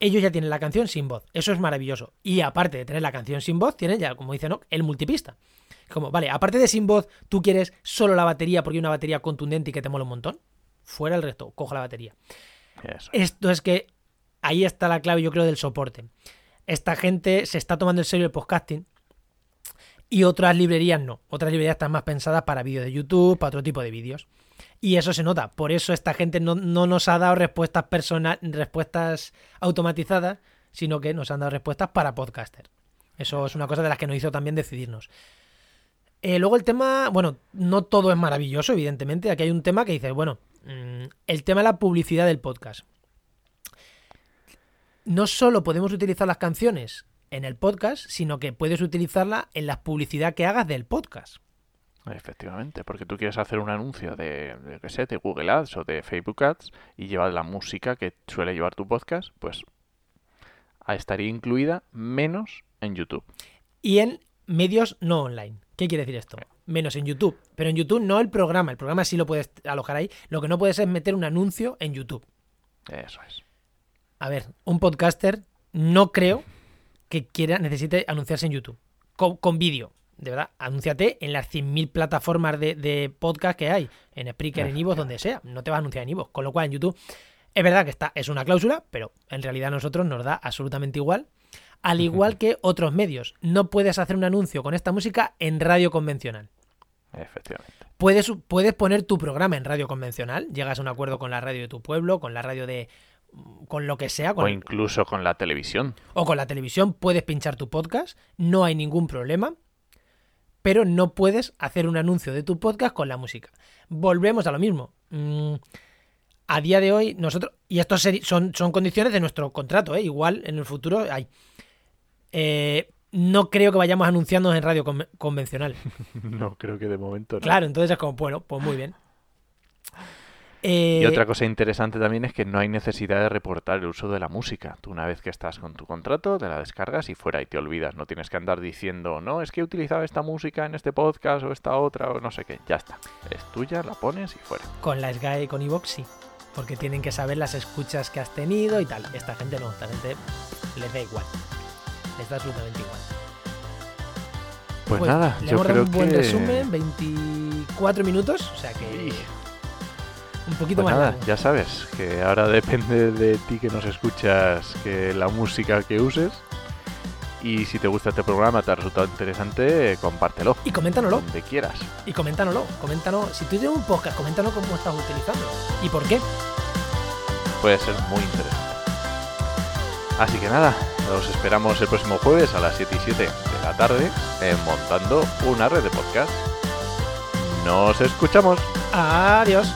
Ellos 0.00 0.22
ya 0.22 0.32
tienen 0.32 0.50
la 0.50 0.58
canción 0.58 0.88
sin 0.88 1.06
voz. 1.06 1.24
Eso 1.32 1.52
es 1.52 1.60
maravilloso. 1.60 2.12
Y 2.22 2.40
aparte 2.40 2.78
de 2.78 2.84
tener 2.84 3.02
la 3.02 3.12
canción 3.12 3.40
sin 3.40 3.58
voz, 3.58 3.76
tienen 3.76 3.98
ya, 3.98 4.14
como 4.16 4.32
dice 4.32 4.48
no, 4.48 4.60
el 4.70 4.82
multipista. 4.82 5.36
Como, 5.88 6.10
vale, 6.10 6.28
aparte 6.28 6.58
de 6.58 6.66
sin 6.66 6.86
voz, 6.86 7.08
tú 7.28 7.42
quieres 7.42 7.72
solo 7.82 8.14
la 8.14 8.24
batería 8.24 8.62
porque 8.62 8.76
hay 8.76 8.80
una 8.80 8.88
batería 8.88 9.20
contundente 9.20 9.70
y 9.70 9.72
que 9.72 9.82
te 9.82 9.88
mola 9.88 10.02
un 10.02 10.10
montón. 10.10 10.40
Fuera 10.82 11.14
el 11.14 11.22
resto, 11.22 11.50
cojo 11.52 11.74
la 11.74 11.80
batería. 11.80 12.14
Eso. 12.82 13.10
Esto 13.12 13.50
es 13.50 13.60
que 13.60 13.86
ahí 14.42 14.64
está 14.64 14.88
la 14.88 15.00
clave, 15.00 15.22
yo 15.22 15.30
creo, 15.30 15.44
del 15.44 15.56
soporte. 15.56 16.06
Esta 16.66 16.96
gente 16.96 17.46
se 17.46 17.58
está 17.58 17.78
tomando 17.78 18.00
en 18.00 18.04
serio 18.04 18.26
el 18.26 18.32
podcasting 18.32 18.86
y 20.10 20.24
otras 20.24 20.56
librerías 20.56 21.00
no. 21.00 21.20
Otras 21.28 21.52
librerías 21.52 21.74
están 21.74 21.92
más 21.92 22.02
pensadas 22.02 22.42
para 22.42 22.64
vídeos 22.64 22.84
de 22.84 22.92
YouTube, 22.92 23.38
para 23.38 23.48
otro 23.48 23.62
tipo 23.62 23.80
de 23.80 23.92
vídeos. 23.92 24.26
Y 24.80 24.96
eso 24.96 25.12
se 25.12 25.22
nota. 25.22 25.52
Por 25.52 25.70
eso 25.70 25.92
esta 25.92 26.12
gente 26.12 26.40
no, 26.40 26.56
no 26.56 26.86
nos 26.86 27.08
ha 27.08 27.18
dado 27.18 27.36
respuestas 27.36 27.84
personal, 27.84 28.38
respuestas 28.42 29.32
automatizadas, 29.60 30.38
sino 30.72 31.00
que 31.00 31.14
nos 31.14 31.30
han 31.30 31.40
dado 31.40 31.50
respuestas 31.50 31.90
para 31.90 32.14
podcaster. 32.14 32.68
Eso 33.16 33.46
es 33.46 33.54
una 33.54 33.68
cosa 33.68 33.82
de 33.82 33.88
las 33.88 33.98
que 33.98 34.08
nos 34.08 34.16
hizo 34.16 34.32
también 34.32 34.56
decidirnos. 34.56 35.10
Eh, 36.22 36.38
luego 36.38 36.56
el 36.56 36.64
tema, 36.64 37.08
bueno, 37.08 37.38
no 37.52 37.82
todo 37.82 38.10
es 38.10 38.18
maravilloso, 38.18 38.72
evidentemente. 38.72 39.30
Aquí 39.30 39.44
hay 39.44 39.50
un 39.50 39.62
tema 39.62 39.84
que 39.84 39.92
dices, 39.92 40.12
bueno, 40.12 40.38
mm, 40.64 41.04
el 41.26 41.44
tema 41.44 41.60
de 41.60 41.64
la 41.64 41.78
publicidad 41.78 42.26
del 42.26 42.40
podcast. 42.40 42.80
No 45.04 45.26
solo 45.26 45.62
podemos 45.62 45.92
utilizar 45.92 46.26
las 46.26 46.36
canciones 46.36 47.06
en 47.30 47.44
el 47.44 47.56
podcast, 47.56 48.04
sino 48.08 48.38
que 48.38 48.52
puedes 48.52 48.80
utilizarla 48.80 49.48
en 49.54 49.66
la 49.66 49.82
publicidad 49.82 50.34
que 50.34 50.46
hagas 50.46 50.66
del 50.66 50.84
podcast. 50.84 51.36
Efectivamente, 52.06 52.82
porque 52.82 53.06
tú 53.06 53.16
quieres 53.16 53.38
hacer 53.38 53.58
un 53.58 53.70
anuncio 53.70 54.16
de, 54.16 54.56
de, 54.56 54.80
qué 54.80 54.88
sé, 54.88 55.06
de 55.06 55.16
Google 55.16 55.50
Ads 55.50 55.76
o 55.76 55.84
de 55.84 56.02
Facebook 56.02 56.42
Ads 56.42 56.72
y 56.96 57.08
llevar 57.08 57.32
la 57.32 57.42
música 57.42 57.96
que 57.96 58.14
suele 58.26 58.54
llevar 58.54 58.74
tu 58.74 58.88
podcast, 58.88 59.30
pues 59.38 59.64
estaría 60.94 61.28
incluida 61.28 61.84
menos 61.92 62.64
en 62.80 62.94
YouTube. 62.94 63.24
Y 63.82 63.98
en 63.98 64.20
medios 64.46 64.96
no 65.00 65.22
online. 65.22 65.58
¿Qué 65.76 65.88
quiere 65.88 66.04
decir 66.04 66.16
esto? 66.16 66.36
Menos 66.66 66.96
en 66.96 67.06
YouTube. 67.06 67.38
Pero 67.54 67.70
en 67.70 67.76
YouTube 67.76 68.02
no 68.02 68.20
el 68.20 68.30
programa. 68.30 68.72
El 68.72 68.76
programa 68.76 69.04
sí 69.04 69.16
lo 69.16 69.26
puedes 69.26 69.50
alojar 69.64 69.96
ahí. 69.96 70.10
Lo 70.28 70.40
que 70.40 70.48
no 70.48 70.58
puedes 70.58 70.78
es 70.78 70.86
meter 70.86 71.14
un 71.14 71.24
anuncio 71.24 71.76
en 71.80 71.94
YouTube. 71.94 72.24
Eso 72.88 73.20
es. 73.26 73.42
A 74.18 74.28
ver, 74.28 74.46
un 74.64 74.78
podcaster 74.78 75.44
no 75.72 76.12
creo 76.12 76.42
que 77.10 77.26
quiera, 77.26 77.58
necesite 77.58 78.06
anunciarse 78.08 78.46
en 78.46 78.52
YouTube. 78.52 78.78
Con, 79.16 79.36
con 79.36 79.58
vídeo. 79.58 79.92
De 80.16 80.30
verdad, 80.30 80.50
anúnciate 80.58 81.18
en 81.20 81.34
las 81.34 81.50
100.000 81.52 81.90
plataformas 81.90 82.58
de, 82.58 82.74
de, 82.74 83.10
podcast 83.10 83.58
que 83.58 83.70
hay. 83.70 83.90
En 84.14 84.30
Spreaker, 84.30 84.66
en 84.66 84.76
Ivo, 84.78 84.94
donde 84.94 85.18
sea. 85.18 85.40
No 85.44 85.62
te 85.62 85.70
vas 85.70 85.76
a 85.76 85.80
anunciar 85.80 86.04
en 86.04 86.10
Ivo. 86.10 86.30
Con 86.32 86.44
lo 86.44 86.52
cual 86.52 86.66
en 86.66 86.72
YouTube 86.72 86.96
es 87.54 87.64
verdad 87.64 87.84
que 87.84 87.90
está, 87.90 88.12
es 88.14 88.28
una 88.28 88.44
cláusula, 88.44 88.84
pero 88.90 89.12
en 89.28 89.42
realidad 89.42 89.68
a 89.68 89.72
nosotros 89.72 90.06
nos 90.06 90.24
da 90.24 90.34
absolutamente 90.34 90.98
igual. 90.98 91.26
Al 91.82 92.00
igual 92.00 92.38
que 92.38 92.58
otros 92.60 92.92
medios. 92.92 93.34
No 93.40 93.70
puedes 93.70 93.98
hacer 93.98 94.14
un 94.14 94.24
anuncio 94.24 94.62
con 94.62 94.74
esta 94.74 94.92
música 94.92 95.34
en 95.38 95.60
radio 95.60 95.90
convencional. 95.90 96.48
Efectivamente. 97.12 97.72
Puedes, 97.96 98.32
puedes 98.46 98.74
poner 98.74 99.02
tu 99.02 99.18
programa 99.18 99.56
en 99.56 99.64
radio 99.64 99.88
convencional. 99.88 100.46
Llegas 100.52 100.78
a 100.78 100.82
un 100.82 100.88
acuerdo 100.88 101.18
con 101.18 101.30
la 101.30 101.40
radio 101.40 101.62
de 101.62 101.68
tu 101.68 101.80
pueblo, 101.80 102.20
con 102.20 102.34
la 102.34 102.42
radio 102.42 102.66
de. 102.66 102.88
Con 103.68 103.86
lo 103.86 103.96
que 103.96 104.08
sea. 104.08 104.34
Con 104.34 104.44
o 104.44 104.48
incluso 104.48 105.04
con 105.04 105.24
la 105.24 105.34
televisión. 105.34 105.94
O 106.14 106.24
con 106.24 106.36
la 106.36 106.46
televisión 106.46 106.92
puedes 106.92 107.22
pinchar 107.22 107.56
tu 107.56 107.68
podcast. 107.70 108.18
No 108.36 108.64
hay 108.64 108.74
ningún 108.74 109.06
problema. 109.06 109.54
Pero 110.62 110.84
no 110.84 111.14
puedes 111.14 111.54
hacer 111.58 111.88
un 111.88 111.96
anuncio 111.96 112.34
de 112.34 112.42
tu 112.42 112.58
podcast 112.58 112.94
con 112.94 113.08
la 113.08 113.16
música. 113.16 113.50
Volvemos 113.88 114.46
a 114.46 114.52
lo 114.52 114.58
mismo. 114.58 114.92
Mm, 115.08 115.54
a 116.48 116.60
día 116.60 116.80
de 116.80 116.92
hoy, 116.92 117.14
nosotros. 117.14 117.52
Y 117.68 117.78
esto 117.78 117.96
son, 117.96 118.54
son 118.54 118.72
condiciones 118.72 119.12
de 119.12 119.20
nuestro 119.20 119.52
contrato, 119.52 119.94
¿eh? 119.94 120.02
Igual 120.02 120.42
en 120.44 120.58
el 120.58 120.64
futuro 120.64 121.06
hay. 121.10 121.28
Eh, 122.32 122.90
no 123.12 123.50
creo 123.50 123.72
que 123.72 123.78
vayamos 123.78 124.06
anunciándonos 124.06 124.56
en 124.56 124.62
radio 124.62 124.84
con 124.84 125.06
convencional. 125.18 125.74
no, 126.22 126.56
creo 126.56 126.78
que 126.78 126.88
de 126.88 126.98
momento 126.98 127.36
no. 127.36 127.40
Claro, 127.40 127.66
entonces 127.66 127.90
es 127.92 127.98
como, 127.98 128.12
bueno, 128.14 128.40
pues 128.40 128.62
muy 128.62 128.76
bien. 128.76 128.94
Eh... 130.62 131.00
Y 131.02 131.06
otra 131.06 131.26
cosa 131.26 131.44
interesante 131.44 131.98
también 131.98 132.24
es 132.24 132.32
que 132.32 132.44
no 132.44 132.58
hay 132.58 132.68
necesidad 132.68 133.20
de 133.20 133.28
reportar 133.28 133.78
el 133.78 133.86
uso 133.86 134.08
de 134.08 134.20
la 134.20 134.28
música. 134.28 134.76
Tú 134.80 134.90
una 134.90 135.06
vez 135.06 135.22
que 135.22 135.30
estás 135.30 135.58
con 135.58 135.74
tu 135.74 135.86
contrato, 135.86 136.38
te 136.38 136.48
la 136.48 136.58
descargas 136.58 137.08
y 137.08 137.14
fuera 137.14 137.40
y 137.40 137.46
te 137.46 137.58
olvidas. 137.58 137.94
No 137.94 138.06
tienes 138.06 138.28
que 138.30 138.36
andar 138.36 138.60
diciendo, 138.60 139.20
no, 139.20 139.42
es 139.42 139.52
que 139.52 139.60
he 139.60 139.64
utilizado 139.64 140.02
esta 140.02 140.22
música 140.22 140.66
en 140.66 140.74
este 140.74 140.92
podcast 140.92 141.44
o 141.44 141.52
esta 141.52 141.76
otra 141.76 142.10
o 142.10 142.20
no 142.20 142.30
sé 142.30 142.44
qué. 142.44 142.60
Ya 142.66 142.76
está. 142.76 142.98
Es 143.30 143.42
tuya, 143.52 143.82
la 143.82 143.94
pones 143.94 144.36
y 144.36 144.38
fuera. 144.38 144.64
Con 144.80 145.00
la 145.00 145.12
SGAE, 145.12 145.48
con 145.48 145.62
Evox 145.62 145.88
sí. 145.88 146.04
Porque 146.54 146.76
tienen 146.76 147.00
que 147.00 147.12
saber 147.12 147.38
las 147.38 147.54
escuchas 147.54 148.10
que 148.10 148.20
has 148.20 148.34
tenido 148.34 148.80
y 148.80 148.86
tal. 148.86 149.04
Esta 149.14 149.34
gente 149.34 149.58
no, 149.60 149.70
esta 149.70 149.86
gente 149.86 150.16
les 150.76 150.92
da 150.92 151.00
igual. 151.00 151.24
Les 152.18 152.28
da 152.28 152.36
absolutamente 152.36 152.80
igual. 152.80 152.98
Pues, 154.86 154.98
pues 154.98 155.08
nada, 155.08 155.36
le 155.40 155.46
yo 155.46 155.52
hemos 155.52 155.62
creo 155.62 155.76
dado 155.76 155.86
un 155.86 155.92
buen 155.92 156.10
que... 156.10 156.16
resumen, 156.16 156.68
24 156.68 158.02
minutos, 158.02 158.50
o 158.50 158.56
sea 158.56 158.72
que 158.72 159.06
y... 159.06 159.12
un 160.50 160.56
poquito 160.56 160.82
pues 160.82 160.92
más. 160.92 161.00
Nada, 161.00 161.10
largo. 161.12 161.26
ya 161.26 161.36
sabes 161.36 161.86
que 161.96 162.22
ahora 162.22 162.48
depende 162.48 163.12
de 163.12 163.36
ti 163.48 163.58
que 163.58 163.68
nos 163.68 163.84
escuchas, 163.84 164.74
que 164.82 165.14
la 165.14 165.28
música 165.28 165.82
que 165.82 166.00
uses. 166.00 166.32
Y 167.42 167.64
si 167.64 167.78
te 167.78 167.88
gusta 167.88 168.10
este 168.10 168.22
programa, 168.22 168.60
te 168.60 168.70
ha 168.70 168.74
resultado 168.74 169.06
interesante, 169.06 169.96
compártelo. 170.00 170.56
Y 170.64 170.72
coméntanoslo. 170.72 171.22
Donde 171.22 171.40
quieras. 171.40 171.74
Y 172.04 172.12
coméntanoslo. 172.12 172.64
Coméntanos. 172.80 173.30
Si 173.32 173.44
tú 173.44 173.56
tienes 173.56 173.70
un 173.70 173.82
podcast, 173.84 174.16
coméntanos 174.16 174.52
cómo 174.52 174.74
estás 174.74 174.94
utilizando. 174.94 175.46
¿Y 175.82 175.88
por 175.88 176.02
qué? 176.02 176.20
Puede 177.62 177.78
ser 177.78 177.94
muy 178.10 178.20
interesante. 178.20 178.70
Así 180.18 180.36
que 180.36 180.50
nada, 180.50 180.74
los 181.08 181.30
esperamos 181.30 181.80
el 181.80 181.88
próximo 181.88 182.18
jueves 182.18 182.54
a 182.54 182.60
las 182.60 182.76
7 182.76 182.94
y 182.94 182.98
7 183.04 183.22
de 183.22 183.30
la 183.62 183.74
tarde 183.74 184.10
en 184.42 184.64
Montando 184.66 185.24
una 185.46 185.70
red 185.70 185.82
de 185.82 185.88
podcast. 185.88 186.30
Nos 187.64 187.98
escuchamos. 188.02 188.58
Adiós. 188.92 189.72